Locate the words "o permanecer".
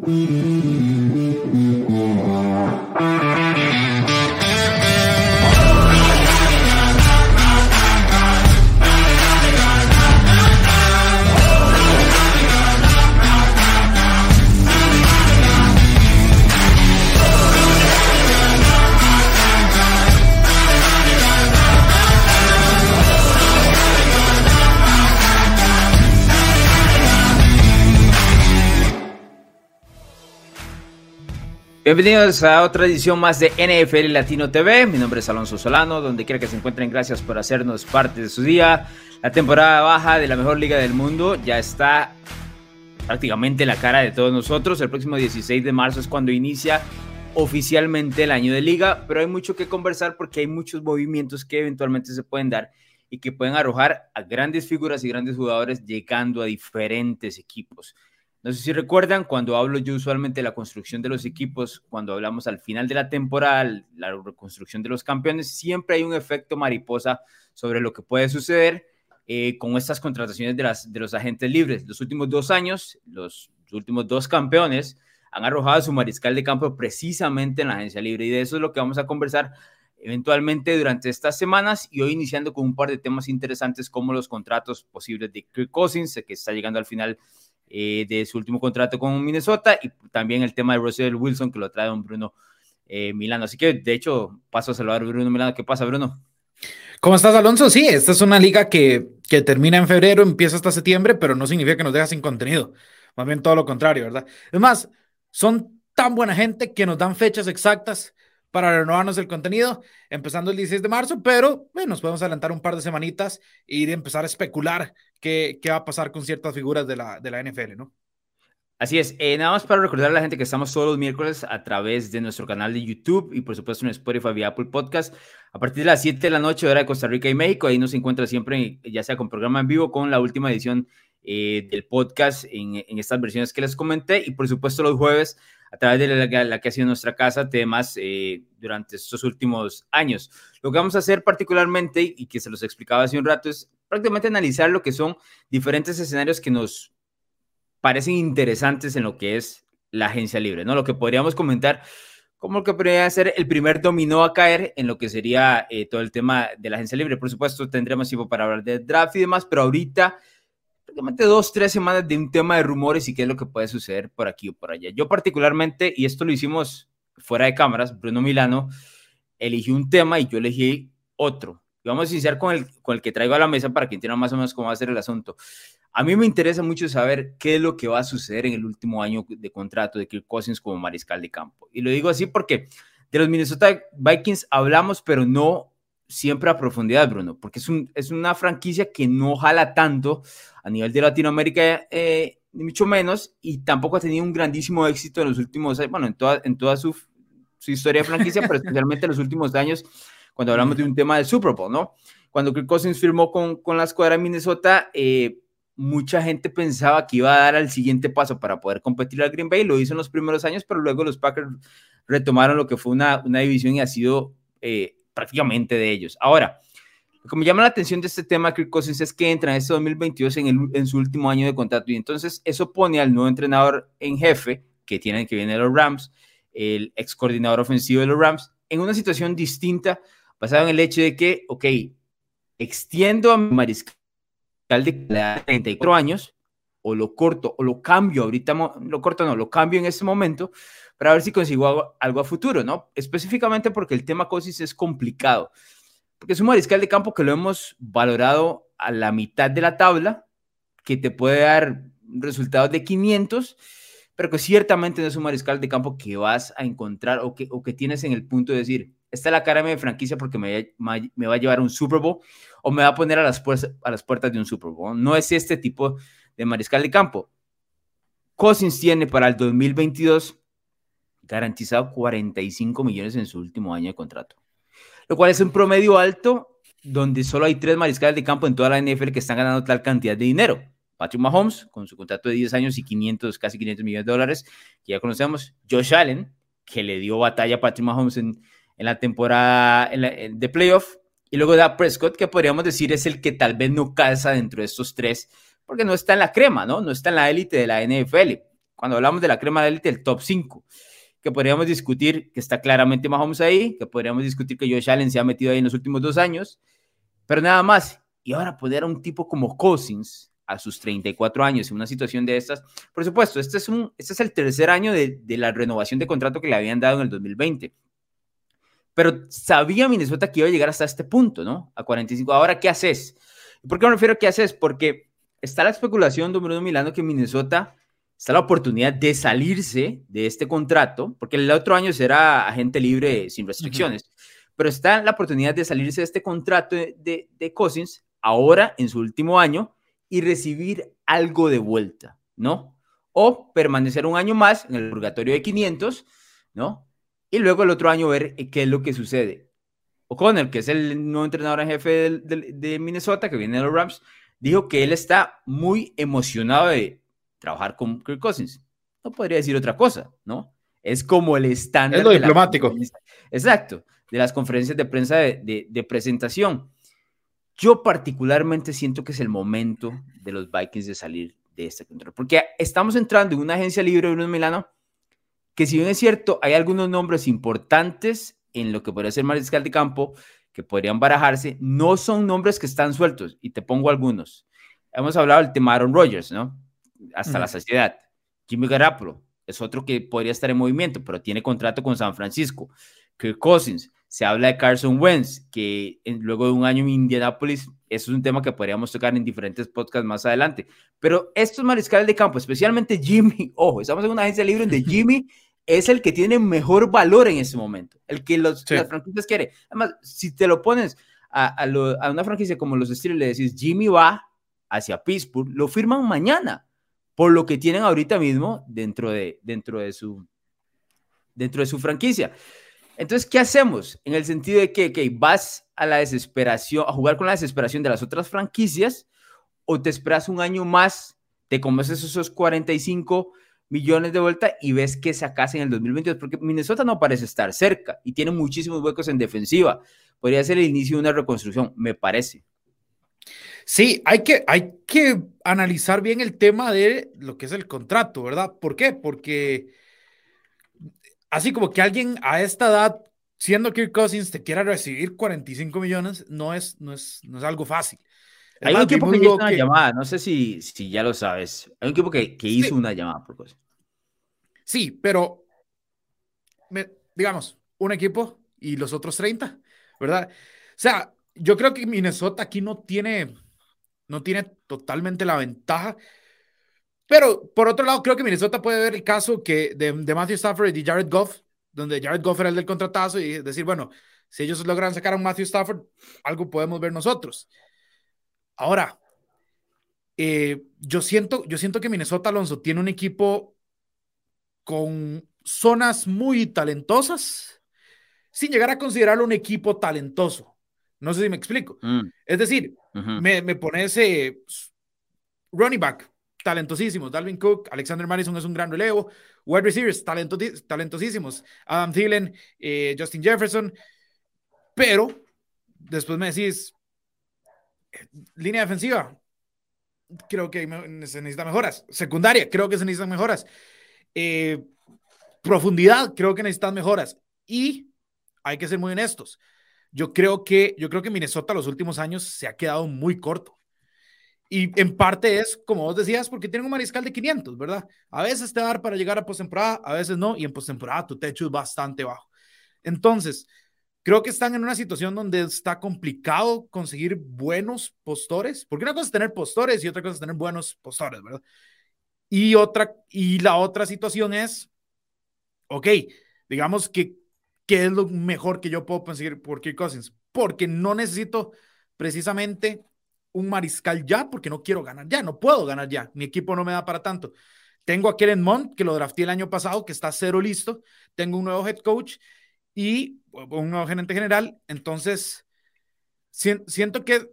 343.12-344.04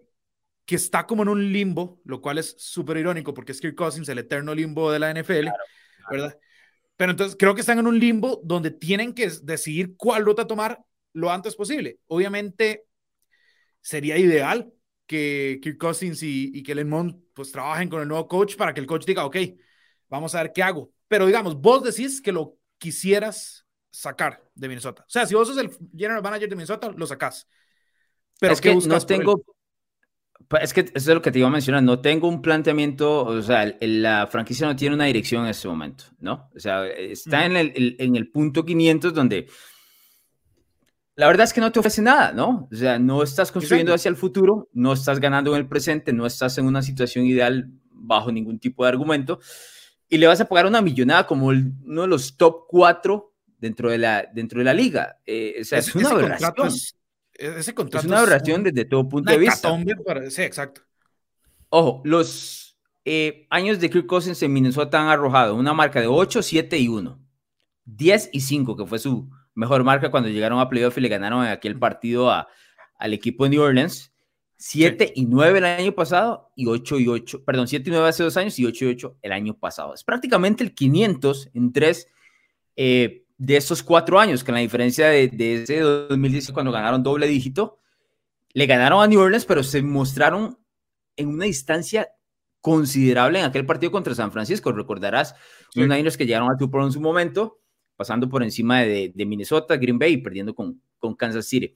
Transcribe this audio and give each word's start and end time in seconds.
que 0.66 0.76
está 0.76 1.08
como 1.08 1.24
en 1.24 1.30
un 1.30 1.52
limbo, 1.52 2.00
lo 2.06 2.22
cual 2.22 2.38
es 2.38 2.54
súper 2.60 2.98
irónico 2.98 3.34
porque 3.34 3.54
es 3.54 3.60
Kirk 3.60 3.76
Cousins, 3.76 4.08
el 4.08 4.20
eterno 4.20 4.54
limbo 4.54 4.92
de 4.92 5.00
la 5.00 5.10
NFL, 5.10 5.52
¿verdad? 6.12 6.38
Pero 6.98 7.12
entonces 7.12 7.38
creo 7.40 7.56
que 7.56 7.62
están 7.62 7.80
en 7.80 7.88
un 7.88 8.00
limbo 8.00 8.42
donde 8.44 8.72
tienen 8.72 9.14
que 9.14 9.30
decidir 9.44 9.96
cuál 9.96 10.26
ruta 10.26 10.48
tomar 10.48 10.84
lo 11.14 11.32
antes 11.32 11.56
posible. 11.56 12.00
Obviamente, 12.08 12.86
sería 13.82 14.18
ideal 14.18 14.74
que 15.06 15.60
Kirk 15.62 15.78
Cousins 15.78 16.22
y, 16.22 16.52
y 16.54 16.64
que 16.64 16.76
Lemont 16.76 17.16
pues 17.34 17.52
trabajen 17.52 17.88
con 17.88 18.02
el 18.02 18.08
nuevo 18.08 18.28
coach 18.28 18.56
para 18.58 18.74
que 18.74 18.82
el 18.82 18.88
coach 18.88 19.06
diga, 19.06 19.26
ok, 19.26 19.38
vamos 20.10 20.36
a 20.36 20.42
ver 20.42 20.52
qué 20.54 20.64
hago. 20.64 20.92
pero 21.08 21.26
digamos, 21.26 21.60
vos 21.60 21.84
decís 21.84 22.22
que 22.22 22.32
lo 22.32 22.58
quisieras 22.78 23.66
sacar 23.92 24.44
de 24.54 24.68
Minnesota. 24.68 25.04
O 25.04 25.10
sea, 25.10 25.26
si 25.26 25.36
vos 25.36 25.48
sos 25.48 25.58
el 25.58 25.72
general 25.96 26.22
manager 26.22 26.50
de 26.50 26.56
Minnesota, 26.56 26.92
lo 26.96 27.08
sacás. 27.08 27.48
Pero 28.40 28.54
es 28.54 28.62
que 28.62 28.76
no 28.76 29.00
tengo, 29.06 29.42
es 30.62 30.74
que 30.74 30.82
eso 30.82 30.92
es 30.96 31.08
lo 31.08 31.22
que 31.22 31.32
te 31.32 31.40
iba 31.40 31.48
a 31.48 31.52
mencionar, 31.52 31.84
no 31.84 32.00
tengo 32.00 32.28
un 32.28 32.42
planteamiento, 32.42 33.26
o 33.26 33.42
sea, 33.42 33.76
la 33.82 34.28
franquicia 34.28 34.68
no 34.68 34.76
tiene 34.76 34.96
una 34.96 35.06
dirección 35.06 35.44
en 35.44 35.50
este 35.50 35.68
momento, 35.68 36.06
¿no? 36.20 36.50
O 36.56 36.60
sea, 36.60 36.88
está 36.88 37.46
en, 37.46 37.58
el, 37.58 37.96
en 38.00 38.16
el 38.16 38.30
punto 38.30 38.66
500 38.66 39.14
donde 39.14 39.48
la 41.16 41.26
verdad 41.26 41.46
es 41.46 41.54
que 41.54 41.62
no 41.62 41.72
te 41.72 41.80
ofrece 41.80 42.02
nada, 42.02 42.32
¿no? 42.32 42.70
O 42.72 42.76
sea, 42.76 43.00
no 43.00 43.24
estás 43.24 43.52
construyendo 43.52 43.92
hacia 43.94 44.10
el 44.10 44.16
futuro, 44.16 44.70
no 44.74 44.94
estás 44.94 45.20
ganando 45.20 45.52
en 45.56 45.62
el 45.62 45.68
presente, 45.68 46.14
no 46.14 46.28
estás 46.28 46.60
en 46.60 46.66
una 46.66 46.84
situación 46.84 47.26
ideal 47.26 47.72
bajo 47.92 48.32
ningún 48.32 48.60
tipo 48.60 48.84
de 48.84 48.90
argumento 48.90 49.40
y 50.08 50.18
le 50.18 50.28
vas 50.28 50.40
a 50.40 50.48
pagar 50.48 50.68
una 50.68 50.82
millonada 50.82 51.26
como 51.26 51.48
uno 51.48 52.02
de 52.04 52.08
los 52.08 52.38
top 52.38 52.66
4 52.68 53.34
dentro 53.58 53.90
de 53.90 53.98
la, 53.98 54.30
dentro 54.32 54.60
de 54.60 54.66
la 54.66 54.74
liga. 54.76 55.20
Eh, 55.26 55.58
o 55.62 55.64
sea, 55.64 55.80
es, 55.80 55.96
una 55.96 56.10
aberración. 56.12 56.70
Ese 57.38 57.74
contrato 57.74 58.06
es 58.06 58.12
una 58.12 58.20
aberración 58.20 58.64
desde 58.64 58.86
todo 58.86 59.08
punto 59.08 59.32
de 59.32 59.38
vista. 59.38 59.70
sí, 60.30 60.42
exacto. 60.42 60.82
Ojo, 61.70 62.02
los 62.06 62.78
eh, 63.06 63.48
años 63.50 63.80
de 63.80 63.90
Kirk 63.90 64.06
Cousins 64.06 64.42
en 64.42 64.54
Minnesota 64.54 65.02
han 65.02 65.08
arrojado 65.08 65.56
una 65.56 65.74
marca 65.74 66.00
de 66.00 66.08
8, 66.08 66.42
7 66.42 66.78
y 66.78 66.88
1. 66.88 67.20
10 67.86 68.30
y 68.34 68.42
5, 68.42 68.76
que 68.76 68.86
fue 68.86 69.00
su, 69.00 69.30
mejor 69.58 69.84
marca 69.84 70.12
cuando 70.12 70.30
llegaron 70.30 70.60
a 70.60 70.70
playoff 70.70 70.98
y 70.98 71.02
le 71.02 71.10
ganaron 71.10 71.44
en 71.44 71.52
aquel 71.52 71.78
partido 71.78 72.30
a, 72.30 72.48
al 72.98 73.14
equipo 73.14 73.44
de 73.44 73.50
New 73.50 73.62
Orleans. 73.62 74.14
7 74.60 75.14
y 75.16 75.26
9 75.26 75.60
el 75.60 75.66
año 75.66 75.92
pasado 75.94 76.52
y 76.56 76.66
8 76.66 77.00
y 77.00 77.08
8, 77.08 77.44
perdón, 77.46 77.68
7 77.68 77.88
y 77.88 77.94
9 77.94 78.08
hace 78.08 78.24
dos 78.24 78.38
años 78.38 78.58
y 78.58 78.66
8 78.66 78.86
y 78.86 78.88
8 78.90 79.18
el 79.22 79.32
año 79.32 79.54
pasado. 79.54 79.94
Es 79.94 80.04
prácticamente 80.04 80.64
el 80.64 80.74
500 80.74 81.52
en 81.54 81.74
tres 81.74 82.08
eh, 82.76 83.27
de 83.38 83.58
esos 83.58 83.84
cuatro 83.84 84.20
años, 84.20 84.44
con 84.44 84.56
la 84.56 84.62
diferencia 84.62 85.08
de, 85.10 85.28
de 85.28 85.64
ese 85.64 85.80
2010 85.80 86.52
cuando 86.52 86.72
ganaron 86.72 87.04
doble 87.04 87.28
dígito. 87.28 87.80
Le 88.54 88.66
ganaron 88.66 89.04
a 89.04 89.08
New 89.08 89.20
Orleans, 89.20 89.46
pero 89.46 89.64
se 89.64 89.82
mostraron 89.82 90.58
en 91.16 91.28
una 91.28 91.46
distancia 91.46 92.10
considerable 92.62 93.40
en 93.40 93.46
aquel 93.46 93.66
partido 93.66 93.92
contra 93.92 94.16
San 94.16 94.32
Francisco. 94.32 94.72
Recordarás, 94.72 95.36
sí. 95.74 95.82
unos 95.82 95.96
Niners 95.96 96.18
que 96.18 96.26
llegaron 96.26 96.50
a 96.52 96.58
Super 96.58 96.82
en 96.82 96.92
su 96.92 97.02
momento 97.02 97.60
pasando 97.98 98.30
por 98.30 98.44
encima 98.44 98.82
de, 98.82 99.12
Minnesota, 99.26 99.76
Green 99.76 100.00
Bay, 100.00 100.18
perdiendo 100.18 100.56
con, 100.56 100.80
con 101.00 101.16
Kansas 101.16 101.48
City. 101.48 101.76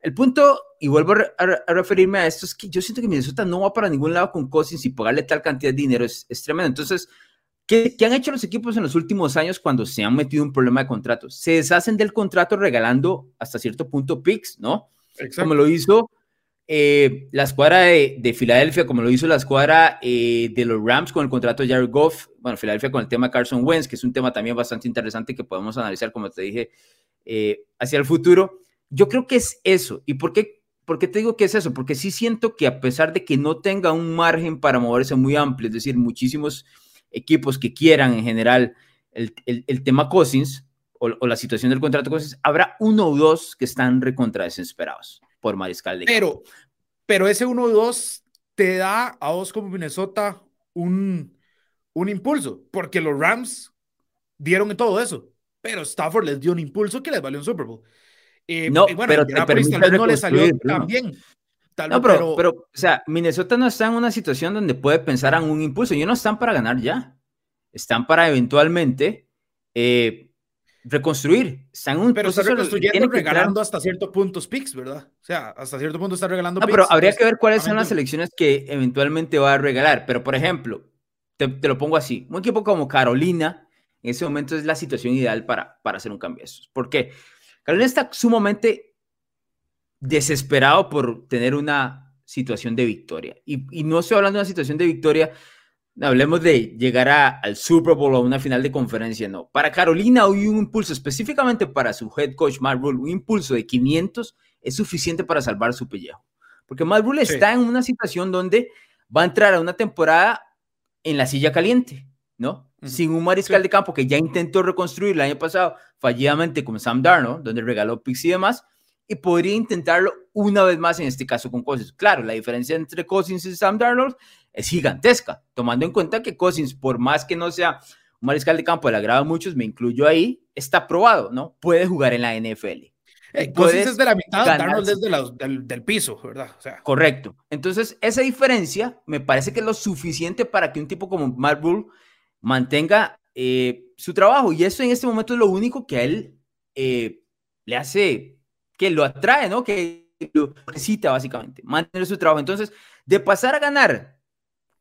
El 0.00 0.14
punto, 0.14 0.60
y 0.78 0.88
vuelvo 0.88 1.14
a, 1.36 1.72
referirme 1.74 2.20
a 2.20 2.26
esto, 2.26 2.46
es 2.46 2.54
que 2.54 2.70
yo 2.70 2.80
siento 2.80 3.02
que 3.02 3.08
Minnesota 3.08 3.44
no 3.44 3.60
va 3.60 3.72
para 3.72 3.90
ningún 3.90 4.14
lado 4.14 4.30
con 4.30 4.48
Cousins 4.48 4.86
y 4.86 4.90
pagarle 4.90 5.24
tal 5.24 5.42
cantidad 5.42 5.72
de 5.72 5.76
dinero 5.76 6.04
es, 6.04 6.26
tremendo. 6.44 6.68
Entonces, 6.68 7.08
¿qué, 7.66 7.96
¿qué, 7.96 8.06
han 8.06 8.12
hecho 8.12 8.30
los 8.30 8.44
equipos 8.44 8.76
en 8.76 8.82
los 8.82 8.94
últimos 8.94 9.36
años 9.36 9.60
cuando 9.60 9.84
se 9.86 10.04
han 10.04 10.14
metido 10.14 10.42
un 10.42 10.52
problema 10.52 10.82
de 10.82 10.88
contrato? 10.88 11.30
Se 11.30 11.52
deshacen 11.52 11.96
del 11.96 12.12
contrato 12.12 12.56
regalando 12.56 13.28
hasta 13.38 13.58
cierto 13.58 13.88
punto 13.88 14.22
picks, 14.22 14.58
¿no? 14.58 14.90
Exacto. 15.18 15.42
Como 15.42 15.54
lo 15.54 15.68
hizo 15.68 16.10
eh, 16.68 17.28
la 17.30 17.44
escuadra 17.44 17.78
de, 17.82 18.34
Filadelfia, 18.36 18.86
como 18.86 19.00
lo 19.00 19.10
hizo 19.10 19.28
la 19.28 19.36
escuadra 19.36 20.00
eh, 20.02 20.50
de 20.52 20.64
los 20.64 20.82
Rams 20.84 21.12
con 21.12 21.22
el 21.22 21.30
contrato 21.30 21.62
de 21.62 21.68
Jared 21.68 21.90
Goff, 21.90 22.26
bueno, 22.40 22.56
Filadelfia 22.56 22.90
con 22.90 23.02
el 23.02 23.08
tema 23.08 23.30
Carson 23.30 23.60
Wentz, 23.64 23.86
que 23.86 23.94
es 23.94 24.02
un 24.02 24.12
tema 24.12 24.32
también 24.32 24.56
bastante 24.56 24.88
interesante 24.88 25.34
que 25.34 25.44
podemos 25.44 25.78
analizar, 25.78 26.10
como 26.10 26.28
te 26.28 26.42
dije, 26.42 26.70
eh, 27.24 27.64
hacia 27.78 27.98
el 27.98 28.04
futuro. 28.04 28.60
Yo 28.90 29.08
creo 29.08 29.28
que 29.28 29.36
es 29.36 29.60
eso. 29.62 30.02
¿Y 30.06 30.14
por 30.14 30.32
qué, 30.32 30.62
por 30.84 30.98
qué 30.98 31.06
te 31.06 31.20
digo 31.20 31.36
que 31.36 31.44
es 31.44 31.54
eso? 31.54 31.72
Porque 31.72 31.94
sí 31.94 32.10
siento 32.10 32.56
que 32.56 32.66
a 32.66 32.80
pesar 32.80 33.12
de 33.12 33.24
que 33.24 33.36
no 33.36 33.60
tenga 33.60 33.92
un 33.92 34.16
margen 34.16 34.58
para 34.60 34.80
moverse 34.80 35.14
muy 35.14 35.36
amplio, 35.36 35.68
es 35.68 35.74
decir, 35.74 35.96
muchísimos 35.96 36.64
equipos 37.16 37.58
que 37.58 37.72
quieran 37.72 38.12
en 38.14 38.24
general 38.24 38.74
el, 39.12 39.34
el, 39.46 39.82
tema 39.82 40.08
Cousins 40.08 40.64
o, 40.98 41.08
o, 41.18 41.26
la 41.26 41.36
situación 41.36 41.70
del 41.70 41.80
contrato 41.80 42.10
Cousins, 42.10 42.38
habrá 42.42 42.76
uno 42.78 43.08
o 43.08 43.16
dos 43.16 43.56
que 43.56 43.64
están 43.64 44.00
recontra 44.00 44.44
desesperados 44.44 45.22
por 45.40 45.56
mariscal 45.56 45.98
de 45.98 46.04
pero, 46.04 46.42
Pero 47.06 47.26
ese 47.26 47.46
1-2 47.46 48.22
te 48.54 48.76
da 48.76 49.16
a 49.20 49.32
vos 49.32 49.52
como 49.52 49.68
Minnesota 49.68 50.42
un, 50.74 51.36
un 51.94 52.08
impulso, 52.08 52.62
porque 52.70 53.00
los 53.00 53.18
Rams 53.18 53.72
dieron 54.38 54.76
todo 54.76 55.00
eso, 55.00 55.30
pero 55.62 55.82
Stafford 55.82 56.26
les 56.26 56.40
dio 56.40 56.52
un 56.52 56.58
impulso 56.58 57.02
que 57.02 57.10
les 57.10 57.22
valió 57.22 57.38
un 57.38 57.44
Super 57.44 57.66
Bowl. 57.66 57.82
Eh, 58.46 58.70
no, 58.70 58.86
bueno, 58.94 59.06
pero 59.06 59.26
te 59.26 59.90
no 59.90 60.06
le 60.06 60.16
salió 60.16 60.56
tan 60.58 60.86
bien. 60.86 61.16
Tal 61.76 61.90
no, 61.90 62.00
pero, 62.00 62.34
pero, 62.36 62.50
o 62.50 62.66
sea, 62.72 63.04
Minnesota 63.06 63.58
no 63.58 63.66
está 63.66 63.86
en 63.86 63.92
una 63.92 64.10
situación 64.10 64.54
donde 64.54 64.74
puede 64.74 64.98
pensar 64.98 65.34
en 65.34 65.44
un 65.44 65.60
impulso. 65.60 65.92
Ellos 65.92 66.06
no 66.06 66.14
están 66.14 66.38
para 66.38 66.54
ganar 66.54 66.80
ya. 66.80 67.18
Están 67.70 68.06
para 68.06 68.30
eventualmente 68.30 69.28
eh, 69.74 70.30
reconstruir. 70.84 71.68
Están 71.70 71.98
un 71.98 72.14
pero 72.14 72.30
está 72.30 72.42
reconstruyendo 72.42 73.08
regalando 73.08 73.60
hasta 73.60 73.78
cierto 73.78 74.10
punto 74.10 74.40
picks, 74.40 74.74
¿verdad? 74.74 75.06
O 75.20 75.24
sea, 75.24 75.50
hasta 75.50 75.78
cierto 75.78 75.98
punto 75.98 76.14
está 76.14 76.28
regalando 76.28 76.60
no, 76.60 76.66
Pero 76.66 76.90
habría 76.90 77.12
que 77.12 77.24
ver 77.24 77.36
cuáles 77.38 77.62
son 77.62 77.76
las 77.76 77.88
selecciones 77.88 78.30
que 78.34 78.64
eventualmente 78.68 79.38
va 79.38 79.52
a 79.52 79.58
regalar. 79.58 80.06
Pero, 80.06 80.24
por 80.24 80.34
ejemplo, 80.34 80.82
te, 81.36 81.46
lo 81.46 81.76
pongo 81.76 81.98
así. 81.98 82.26
Un 82.30 82.38
equipo 82.38 82.64
como 82.64 82.88
Carolina, 82.88 83.68
en 84.02 84.12
ese 84.12 84.24
momento 84.24 84.56
es 84.56 84.64
la 84.64 84.76
situación 84.76 85.12
ideal 85.12 85.44
para, 85.44 85.78
para 85.82 85.98
hacer 85.98 86.10
un 86.10 86.18
cambio 86.18 86.40
de 86.40 86.46
esos. 86.46 86.68
¿Por 86.72 86.88
qué? 86.88 87.12
Carolina 87.64 87.84
está 87.84 88.08
sumamente 88.12 88.95
desesperado 90.08 90.88
por 90.88 91.26
tener 91.28 91.54
una 91.54 92.14
situación 92.24 92.76
de 92.76 92.84
victoria. 92.84 93.36
Y, 93.44 93.66
y 93.70 93.84
no 93.84 94.00
estoy 94.00 94.16
hablando 94.16 94.38
de 94.38 94.40
una 94.42 94.48
situación 94.48 94.78
de 94.78 94.86
victoria 94.86 95.32
hablemos 96.00 96.42
de 96.42 96.76
llegar 96.78 97.08
a, 97.08 97.28
al 97.28 97.56
Super 97.56 97.94
Bowl 97.94 98.14
o 98.14 98.18
a 98.18 98.20
una 98.20 98.38
final 98.38 98.62
de 98.62 98.70
conferencia, 98.70 99.28
no. 99.28 99.48
Para 99.48 99.72
Carolina 99.72 100.26
hoy 100.26 100.46
un 100.46 100.58
impulso, 100.58 100.92
específicamente 100.92 101.66
para 101.66 101.92
su 101.92 102.12
head 102.16 102.34
coach 102.34 102.60
Matt 102.60 102.80
Rule, 102.80 102.98
un 102.98 103.08
impulso 103.08 103.54
de 103.54 103.66
500 103.66 104.36
es 104.60 104.76
suficiente 104.76 105.24
para 105.24 105.40
salvar 105.40 105.72
su 105.72 105.88
pellejo. 105.88 106.24
Porque 106.66 106.84
Matt 106.84 107.04
Rule 107.04 107.24
sí. 107.24 107.34
está 107.34 107.52
en 107.52 107.60
una 107.60 107.82
situación 107.82 108.30
donde 108.30 108.70
va 109.14 109.22
a 109.22 109.26
entrar 109.26 109.54
a 109.54 109.60
una 109.60 109.74
temporada 109.74 110.42
en 111.02 111.16
la 111.16 111.26
silla 111.26 111.52
caliente, 111.52 112.06
¿no? 112.36 112.72
Uh 112.82 112.86
-huh. 112.86 112.88
Sin 112.88 113.12
un 113.12 113.24
mariscal 113.24 113.60
sí. 113.60 113.62
de 113.62 113.70
campo 113.70 113.94
que 113.94 114.06
ya 114.06 114.18
intentó 114.18 114.62
reconstruir 114.62 115.12
el 115.12 115.20
año 115.20 115.38
pasado 115.38 115.76
fallidamente 115.98 116.64
con 116.64 116.78
Sam 116.78 117.00
Darnold, 117.00 117.44
donde 117.44 117.62
regaló 117.62 118.02
picks 118.02 118.24
y 118.24 118.30
demás, 118.30 118.64
y 119.08 119.14
podría 119.16 119.54
intentarlo 119.54 120.12
una 120.32 120.64
vez 120.64 120.78
más 120.78 121.00
en 121.00 121.06
este 121.06 121.26
caso 121.26 121.50
con 121.50 121.62
Cousins. 121.62 121.92
Claro, 121.92 122.22
la 122.22 122.32
diferencia 122.32 122.76
entre 122.76 123.06
Cousins 123.06 123.44
y 123.44 123.56
Sam 123.56 123.78
Darnold 123.78 124.16
es 124.52 124.68
gigantesca, 124.68 125.42
tomando 125.54 125.86
en 125.86 125.92
cuenta 125.92 126.22
que 126.22 126.36
Cousins, 126.36 126.74
por 126.74 126.98
más 126.98 127.24
que 127.24 127.36
no 127.36 127.50
sea 127.50 127.80
un 128.20 128.26
mariscal 128.26 128.56
de 128.56 128.64
campo, 128.64 128.90
le 128.90 128.96
agrada 128.96 129.20
a 129.20 129.24
muchos, 129.24 129.54
me 129.54 129.64
incluyo 129.64 130.06
ahí, 130.06 130.42
está 130.54 130.86
probado, 130.86 131.30
¿no? 131.30 131.56
Puede 131.60 131.86
jugar 131.86 132.14
en 132.14 132.22
la 132.22 132.34
NFL. 132.34 132.92
Eh, 133.32 133.52
Cousins 133.52 133.86
es 133.86 133.96
de 133.96 134.04
la 134.04 134.14
mitad, 134.14 134.46
Darnold 134.46 134.88
es 134.88 135.00
de 135.00 135.10
la, 135.10 135.22
del, 135.30 135.66
del, 135.68 135.82
piso, 135.82 136.18
¿verdad? 136.22 136.50
O 136.58 136.60
sea. 136.60 136.82
Correcto. 136.82 137.36
Entonces, 137.50 137.98
esa 138.00 138.22
diferencia 138.22 139.00
me 139.06 139.20
parece 139.20 139.52
que 139.52 139.60
es 139.60 139.66
lo 139.66 139.74
suficiente 139.74 140.46
para 140.46 140.72
que 140.72 140.80
un 140.80 140.88
tipo 140.88 141.08
como 141.08 141.28
Matt 141.28 141.60
Bull 141.60 141.86
mantenga 142.40 143.20
eh, 143.34 143.84
su 143.96 144.14
trabajo. 144.14 144.52
Y 144.52 144.64
eso 144.64 144.82
en 144.82 144.90
este 144.90 145.06
momento 145.06 145.34
es 145.34 145.38
lo 145.38 145.46
único 145.46 145.86
que 145.86 145.96
a 145.98 146.02
él 146.02 146.38
eh, 146.74 147.20
le 147.66 147.76
hace, 147.76 148.35
que 148.76 148.90
lo 148.90 149.04
atrae, 149.04 149.48
¿no? 149.48 149.64
Que 149.64 150.14
lo 150.32 150.54
necesita 150.68 151.12
básicamente, 151.12 151.62
mantener 151.64 152.06
su 152.06 152.16
trabajo. 152.16 152.40
Entonces, 152.40 152.72
de 153.04 153.20
pasar 153.20 153.54
a 153.54 153.58
ganar 153.58 154.18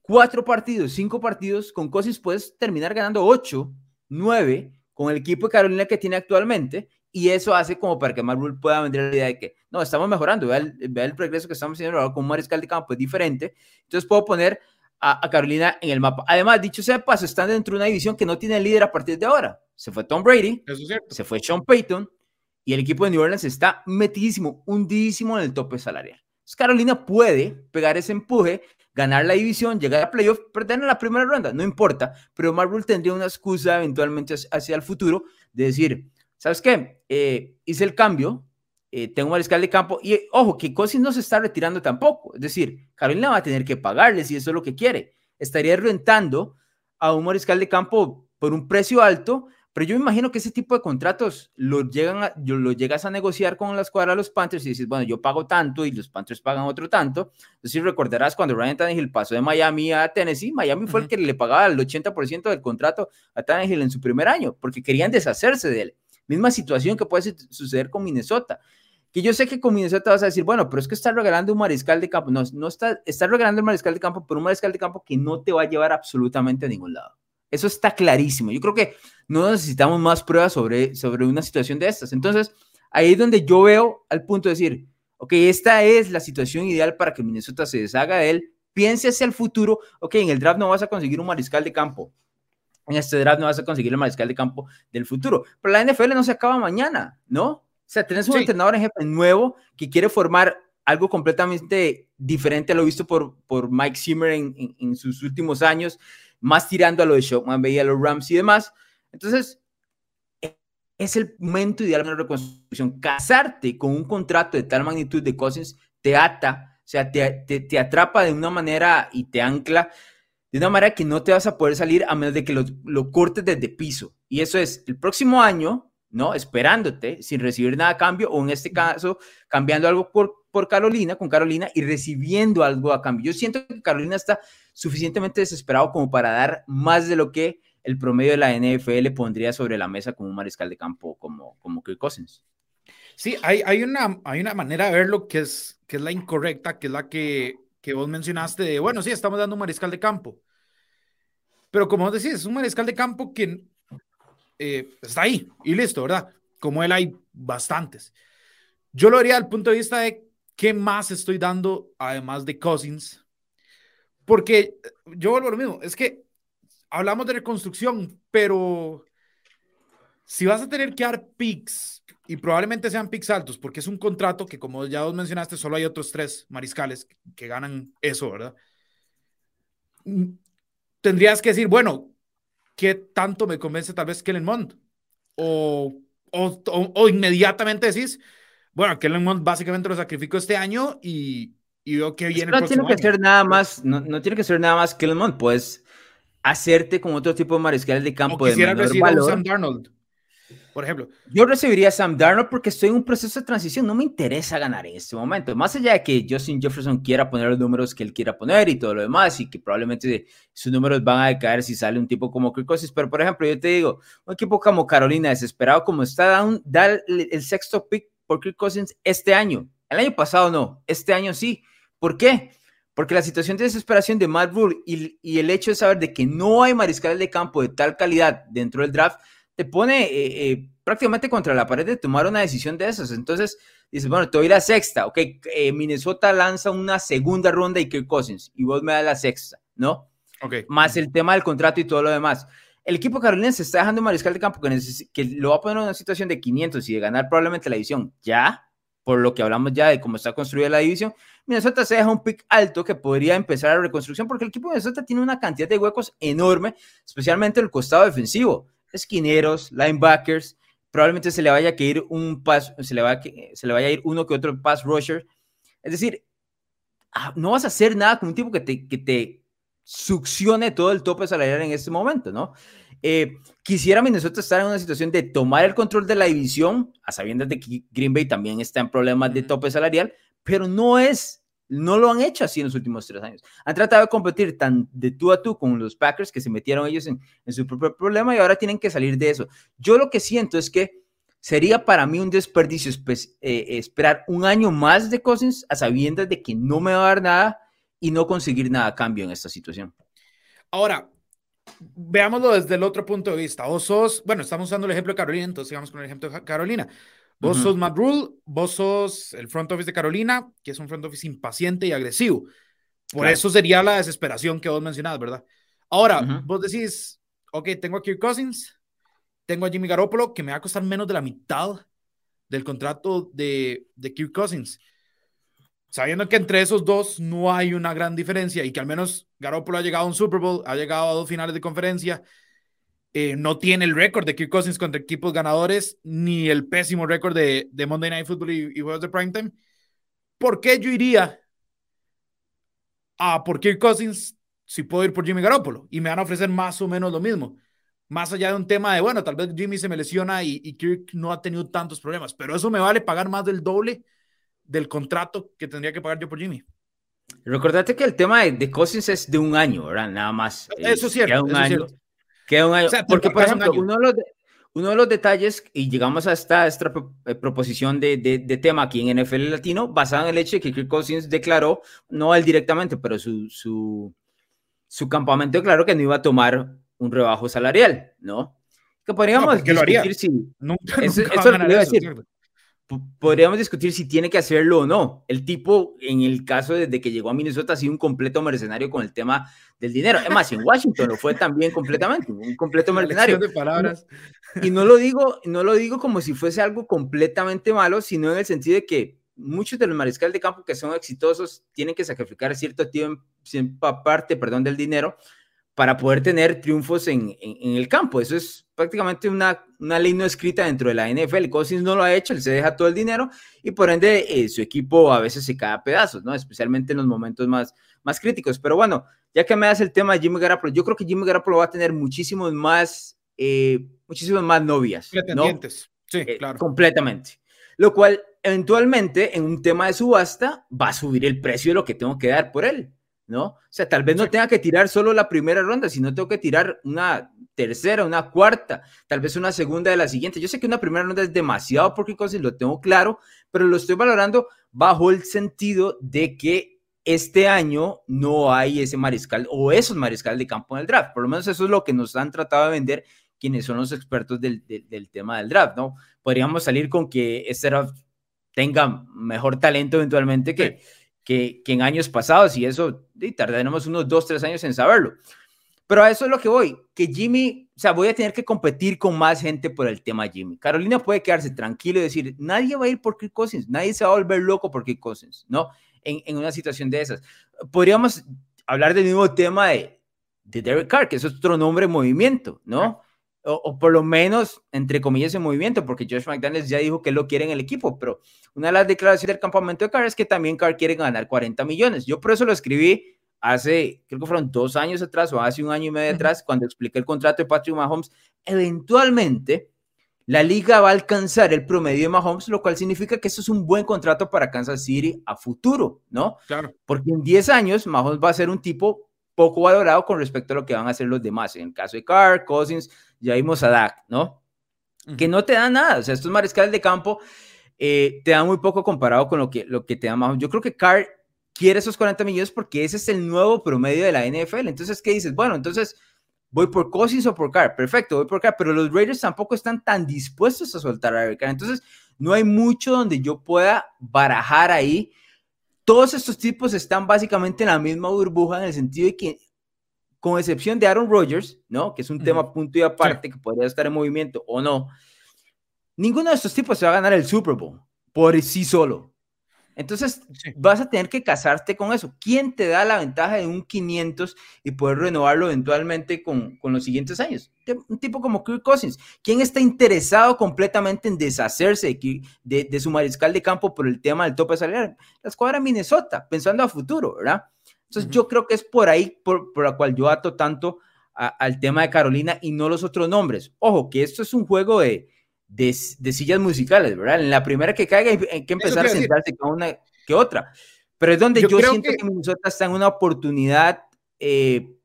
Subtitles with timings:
[0.01, 3.73] cuatro partidos, cinco partidos, con Cousins puedes terminar ganando ocho,
[4.09, 8.23] nueve, con el equipo de Carolina que tiene actualmente, y eso hace como para que
[8.23, 11.47] Marvel pueda vender la idea de que, no, estamos mejorando, vea el, vea el progreso
[11.47, 14.59] que estamos haciendo ahora con un mariscal de campo, es diferente, entonces puedo poner
[14.99, 16.23] a, a, Carolina en el mapa.
[16.27, 18.91] Además, dicho sea de paso, están dentro de una división que no tiene líder a
[18.91, 19.59] partir de ahora.
[19.75, 20.63] Se fue Tom Brady,
[21.09, 22.09] se fue Sean Payton,
[22.65, 26.19] y el equipo de New Orleans está metidísimo, hundidísimo en el tope salarial.
[26.19, 28.63] Entonces, Carolina puede pegar ese empuje
[28.95, 32.85] ganar la división, llegar a playoff, perder en la primera ronda, no importa, pero Marvel
[32.85, 37.01] tendría una excusa eventualmente hacia el futuro de decir, ¿sabes qué?
[37.09, 38.45] Eh, hice el cambio,
[38.91, 42.41] eh, tengo mariscal de campo y ojo, que Cousins no se está retirando tampoco, es
[42.41, 46.55] decir, Carolina va a tener que pagarle si eso es lo que quiere, estaría rentando
[46.97, 50.51] a un mariscal de campo por un precio alto Pero yo me imagino que ese
[50.51, 54.65] tipo de contratos lo, llegan lo llegas a negociar con la escuadra de los Panthers
[54.65, 57.33] y dices, bueno, yo pago tanto y los Panthers pagan otro tanto.
[57.55, 61.33] Entonces, recordarás cuando Ryan Tannehill pasó de Miami a Tennessee, Miami fue el que le
[61.33, 65.81] pagaba el 80% del contrato a Tannehill en su primer año, porque querían deshacerse de
[65.81, 65.95] él.
[66.25, 68.61] Misma situación que puede suceder con Minnesota.
[69.11, 71.51] Que yo sé que con Minnesota vas a decir, bueno, pero es que está regalando
[71.51, 72.31] un mariscal de campo.
[72.31, 75.17] No, no está, está regalando el mariscal de campo, pero un mariscal de campo que
[75.17, 77.17] no te va a llevar absolutamente a ningún lado.
[77.55, 78.51] Eso está clarísimo.
[78.51, 78.95] Yo creo que
[79.27, 82.13] no necesitamos más pruebas sobre, sobre una situación de estas.
[82.13, 82.51] Entonces,
[82.91, 86.95] ahí es donde yo veo al punto de decir, ok, esta es la situación ideal
[86.95, 90.59] para que Minnesota se deshaga de él, piense hacia el futuro, ok, en el draft
[90.59, 92.11] no vas a conseguir un mariscal de campo,
[92.87, 95.83] en este draft no vas a conseguir el mariscal de campo del futuro, pero la
[95.83, 97.47] NFL no se acaba mañana, ¿no?
[97.47, 102.73] O sea, tenés un entrenador en jefe nuevo que quiere formar algo completamente diferente.
[102.73, 105.99] A lo visto por, por Mike Zimmer en, en, sus últimos años,
[106.45, 108.71] más tirando a lo de Shockman, veía a los Rams y demás.
[109.11, 109.59] Entonces,
[110.95, 112.99] es el momento ideal de una reconstrucción.
[112.99, 117.79] Casarte con un contrato de tal magnitud de Cousins te ata, o sea, te, te,
[117.79, 119.89] atrapa de una manera y te ancla
[120.51, 122.63] de una manera que no te vas a poder salir a menos de que lo,
[122.83, 124.13] lo cortes desde piso.
[124.29, 126.35] Y eso es el próximo año, ¿no?
[126.35, 131.17] Esperándote sin recibir nada a cambio, o en este caso, cambiando algo por, por Carolina,
[131.17, 133.33] con Carolina, y recibiendo algo a cambio.
[133.33, 134.39] Yo siento que Carolina está
[134.71, 139.51] suficientemente desesperado como para dar más de lo que el promedio de la NFL pondría
[139.51, 142.41] sobre la mesa como un mariscal de campo como, como Kirk Cousins.
[143.17, 146.79] Sí, hay, hay, una, hay una manera de verlo que es, que es la incorrecta,
[146.79, 149.99] que es la que, que vos mencionaste de, bueno, sí, estamos dando un mariscal de
[149.99, 150.39] campo.
[151.69, 153.61] Pero como decís, es un mariscal de campo que
[154.57, 156.29] eh, está ahí y listo, ¿verdad?
[156.61, 158.13] Como él hay bastantes.
[158.93, 160.24] Yo lo haría al punto de vista de
[160.55, 163.25] qué más estoy dando además de Cousins.
[164.25, 166.23] Porque yo vuelvo a lo mismo, es que
[166.89, 169.05] hablamos de reconstrucción, pero
[170.23, 173.97] si vas a tener que dar picks, y probablemente sean picks altos, porque es un
[173.97, 178.55] contrato que, como ya vos mencionaste, solo hay otros tres mariscales que ganan eso, ¿verdad?
[180.05, 180.33] Mm,
[181.01, 182.11] tendrías que decir, bueno,
[182.75, 184.77] ¿qué tanto me convence tal vez Kellen Mond?
[185.35, 186.63] O, o,
[186.95, 188.19] o, inmediatamente decís,
[188.75, 192.65] bueno, Kellen Mond básicamente lo sacrifico este año y, y veo que viene no el
[192.65, 195.83] tiene que ser nada más, no, no, tiene que ser nada más Kellen Mond, pues
[196.43, 199.31] hacerte con otro tipo de mariscal de campo de menor valor.
[199.31, 199.89] Sam Darnold,
[200.73, 201.07] por ejemplo.
[201.31, 203.87] Yo recibiría a Sam Darnold porque estoy en un proceso de transición.
[203.87, 205.55] No me interesa ganar en este momento.
[205.55, 208.77] Más allá de que Justin Jefferson quiera poner los números que él quiera poner y
[208.77, 212.29] todo lo demás, y que probablemente sus números van a decaer si sale un tipo
[212.29, 212.91] como Kirk Cousins.
[212.91, 217.41] Pero, por ejemplo, yo te digo, un equipo como Carolina, desesperado como está, da, el
[217.41, 219.69] sexto pick por Kirk Cousins este año.
[219.89, 221.63] El año pasado no, este año sí.
[221.99, 222.51] ¿Por qué?
[222.93, 226.25] Porque la situación de desesperación de Matt Rule y, el hecho de saber de que
[226.25, 229.19] no hay mariscales de campo de tal calidad dentro del draft,
[229.55, 233.11] te pone eh, eh, prácticamente contra la pared de tomar una decisión de esas.
[233.11, 233.57] Entonces,
[233.91, 237.79] dices, bueno, te voy a ir a sexta, ok, eh, Minnesota lanza una segunda ronda
[237.79, 240.09] y Kirk Cousins, y vos me das la sexta, ¿no?
[240.41, 240.55] Ok.
[240.67, 242.47] Más el tema del contrato y todo lo demás.
[242.85, 245.83] El equipo se está dejando un mariscal de campo que, lo va a poner en
[245.83, 248.69] una situación de 500 y de ganar probablemente la división ya,
[249.03, 251.11] por lo que hablamos ya de cómo está construida la división,
[251.47, 254.75] Minnesota se deja un pick alto que podría empezar la reconstrucción porque el equipo de
[254.75, 258.67] Minnesota tiene una cantidad de huecos enorme, especialmente el costado defensivo.
[258.93, 260.55] Esquineros, linebackers,
[260.91, 263.91] probablemente se le vaya a ir un pass, se le, va se le vaya a
[263.91, 265.25] ir uno que otro pass rusher.
[265.81, 266.23] Es decir,
[267.11, 269.44] ah, no vas a hacer nada con un tipo que te
[269.85, 272.53] succione todo el tope salarial en este momento, ¿no?
[273.03, 277.11] Eh, quisiera Minnesota estar en una situación de tomar el control de la división, a
[277.11, 280.11] sabiendas de que Green Bay también está en problemas de tope salarial,
[280.43, 283.43] pero no es, no lo han hecho así en los últimos tres años.
[283.63, 286.87] Han tratado de competir tan de tú a tú con los Packers que se metieron
[286.87, 287.19] ellos en,
[287.53, 289.47] su propio problema y ahora tienen que salir de eso.
[289.77, 291.03] Yo lo que siento es que
[291.39, 292.91] sería para mí un desperdicio
[293.39, 297.07] eh, esperar un año más de Cousins a sabiendas de que no me va a
[297.09, 297.64] dar nada
[297.99, 299.93] y no conseguir nada a cambio en esta situación.
[300.71, 301.09] Ahora,
[301.79, 303.65] veámoslo desde el otro punto de vista.
[303.65, 306.43] Vos sos, bueno, estamos usando el ejemplo de Carolina, entonces sigamos con el ejemplo de
[306.43, 306.87] Carolina.
[307.39, 311.05] Vos sos Matt Rule, vos sos el front office de Carolina, que es un front
[311.05, 312.45] office impaciente y agresivo.
[313.11, 315.43] Por eso sería la desesperación que vos mencionabas, ¿verdad?
[315.89, 317.19] Ahora, vos decís,
[317.51, 318.79] ok, tengo a Kirk Cousins,
[319.45, 321.85] tengo a Jimmy Garoppolo, que me va a costar menos de la mitad
[322.47, 324.79] del contrato de, de Kirk Cousins
[325.95, 329.77] sabiendo que entre esos dos no hay una gran diferencia y que al menos Garoppolo
[329.77, 332.21] ha llegado a un Super Bowl, ha llegado a dos finales de conferencia,
[333.13, 337.33] eh, no tiene el récord de Kirk Cousins contra equipos ganadores, ni el pésimo récord
[337.33, 339.51] de, de, Monday Night Football y, y juegos de primetime.
[340.37, 341.39] ¿Por qué yo iría
[343.17, 345.87] a por Kirk Cousins si puedo ir por Jimmy Garoppolo?
[345.91, 347.55] Y me van a ofrecer más o menos lo mismo.
[348.09, 350.73] Más allá de un tema de, bueno, tal vez Jimmy se me lesiona y, y
[350.73, 354.03] Kirk no ha tenido tantos problemas, pero eso me vale pagar más del doble
[354.65, 356.63] del contrato que tendría que pagar yo por Jimmy.
[357.43, 360.09] Recordate que el tema de, de Cousins es de un año, ¿verdad?
[360.09, 360.67] Nada más.
[360.77, 361.31] Eso es cierto.
[361.33, 361.67] Queda un eso año.
[361.77, 361.95] cierto.
[362.47, 362.87] Queda un año.
[362.87, 364.23] O sea, Porque, por un ejemplo, uno de, los, de-
[364.73, 366.91] uno de los detalles, y llegamos a esta, esta
[367.25, 370.61] eh, proposición de, de- de tema aquí en NFL Latino, basado en el hecho de
[370.61, 374.13] que Kirk Cousins declaró, no él directamente, pero su, su,
[374.87, 378.55] su campamento declaró que no iba a tomar un rebajo salarial, ¿no?
[379.05, 380.01] Que podríamos ¿por qué lo haría?
[380.01, 382.15] discutir si, Nunca, Eso- nunca eso eso, decir.
[383.19, 385.25] Podríamos discutir si tiene que hacerlo o no.
[385.27, 388.89] El tipo, en el caso desde que llegó a Minnesota, ha sido un completo mercenario
[388.89, 390.19] con el tema del dinero.
[390.19, 393.37] Es más, en Washington lo fue también completamente, un completo mercenario.
[393.37, 394.05] de palabras.
[394.61, 398.37] Y no lo digo, no lo digo como si fuese algo completamente malo, sino en
[398.37, 402.05] el sentido de que muchos de los mariscales de campo que son exitosos tienen que
[402.05, 403.23] sacrificar cierto tiempo,
[404.03, 405.17] parte, perdón, del dinero
[405.75, 408.21] para poder tener triunfos en, en- en el campo.
[408.21, 411.49] Eso es prácticamente una, una ley no escrita dentro de la NFL.
[411.49, 413.29] Cousins no lo ha hecho, él se deja todo el dinero
[413.61, 416.33] y por ende eh, su equipo a veces se cae a pedazos, ¿no?
[416.33, 418.57] Especialmente en los momentos más, más críticos.
[418.59, 421.25] Pero bueno, ya que me das el tema de Jimmy Garoppolo, yo creo que Jimmy
[421.25, 425.21] Garoppolo va a tener muchísimos más, eh, muchísimas más novias, ¿no?
[425.23, 425.91] Pretendientes.
[426.07, 426.57] Sí, Eh, claro.
[426.57, 427.39] Completamente.
[427.77, 431.83] Lo cual, eventualmente, en un tema de subasta, va a subir el precio de lo
[431.83, 432.93] que tengo que dar por él,
[433.27, 433.45] ¿no?
[433.45, 436.37] O sea, tal vez no tenga que tirar solo la primera ronda, sino tengo que
[436.37, 440.39] tirar una tercera, una cuarta, tal vez una segunda de la siguiente.
[440.39, 443.19] Yo sé que una primera ronda es demasiado porque cosas lo tengo claro,
[443.51, 449.47] pero lo estoy valorando bajo el sentido de que este año no hay ese mariscal
[449.49, 451.13] o esos mariscales de campo en el draft.
[451.13, 453.05] Por lo menos eso es lo que nos han tratado de vender
[453.39, 455.95] quienes son los expertos del, del, del tema del draft, ¿no?
[456.21, 457.95] Podríamos salir con que este draft
[458.53, 460.79] tenga mejor talento eventualmente que,
[461.25, 465.13] que, en años pasados y eso y tardaremos unos dos, tres años en saberlo.
[465.87, 468.45] Pero a eso es lo que voy, que Jimmy, o sea, voy a tener que
[468.45, 470.57] competir con más gente por el tema Jimmy.
[470.57, 474.05] Carolina puede quedarse tranquilo y decir, nadie va a ir por Kirk Cousins, nadie se
[474.05, 475.69] va a volver loco por Kirk Cousins, ¿no?
[476.03, 477.21] En, en una situación de esas.
[477.71, 478.23] Podríamos
[478.65, 479.99] hablar del mismo tema de,
[480.43, 483.01] de Derek Carr, que es otro nombre en movimiento, ¿no?
[483.45, 487.11] O, o, por lo menos, entre comillas, en movimiento, porque Josh McDaniels ya dijo que
[487.11, 488.19] lo quiere en el equipo, pero
[488.55, 491.63] una de las declaraciones del campamento de Carr es que también Carr quiere ganar 40
[491.63, 492.05] millones.
[492.05, 495.71] Yo por eso lo escribí hace, creo que fueron dos años atrás o hace un
[495.71, 498.11] año y medio atrás, cuando expliqué el contrato de Patrick Mahomes,
[498.43, 499.69] eventualmente
[500.25, 503.49] la liga va a alcanzar el promedio de Mahomes, lo cual significa que eso es
[503.49, 506.37] un buen contrato para Kansas City a futuro, ¿no?
[506.47, 506.73] Claro.
[506.85, 510.55] Porque en 10 años Mahomes va a ser un tipo poco valorado con respecto a
[510.55, 511.55] lo que van a hacer los demás.
[511.55, 514.43] En el caso de Carr, Cousins, ya vimos a Dak, ¿no?
[515.05, 515.15] Uh -huh.
[515.17, 515.97] Que no te dan nada.
[515.97, 517.19] O sea, estos mariscales de campo
[517.77, 520.39] eh, te dan muy poco comparado con lo que, lo que te da Mahomes.
[520.39, 521.07] Yo creo que Carr
[521.53, 524.67] quiere esos 40 millones porque ese es el nuevo promedio de la NFL.
[524.67, 525.33] Entonces, ¿qué dices?
[525.33, 525.95] Bueno, entonces
[526.51, 527.75] voy por Cousins o por Carr.
[527.75, 531.49] Perfecto, voy por Carr, pero los Raiders tampoco están tan dispuestos a soltar a Carr.
[531.49, 531.81] Entonces,
[532.17, 535.11] no hay mucho donde yo pueda barajar ahí.
[535.83, 539.39] Todos estos tipos están básicamente en la misma burbuja en el sentido de que,
[540.25, 541.93] con excepción de Aaron Rodgers, ¿no?
[541.93, 542.25] Que es un uh -huh.
[542.25, 543.31] tema punto y aparte sí.
[543.31, 544.87] que podría estar en movimiento o no,
[545.95, 547.79] ninguno de estos tipos se va a ganar el Super Bowl
[548.11, 549.13] por sí solo.
[549.75, 550.51] Entonces, sí.
[550.55, 552.15] vas a tener que casarte con eso.
[552.19, 556.85] ¿Quién te da la ventaja de un 500 y poder renovarlo eventualmente con, con los
[556.85, 557.51] siguientes años?
[557.87, 558.97] Un tipo como Kirk Cousins.
[559.21, 564.01] ¿Quién está interesado completamente en deshacerse de, de, de su mariscal de campo por el
[564.01, 564.97] tema del tope salarial?
[565.21, 567.43] La escuadra Minnesota, pensando a futuro, ¿verdad?
[567.95, 568.15] Entonces, uh -huh.
[568.23, 570.79] yo creo que es por ahí por, por la cual yo ato tanto
[571.13, 573.53] a, al tema de Carolina y no los otros nombres.
[573.59, 575.07] Ojo, que esto es un juego de,
[575.47, 577.21] de, de, sillas musicales, ¿verdad?
[577.21, 580.51] En la primera que caiga hay que empezar a sentarse con una que otra.
[580.97, 581.97] Pero es donde yo, yo siento que...
[581.97, 582.05] que...
[582.05, 583.83] Minnesota está en una oportunidad,
[584.19, 584.75] eh,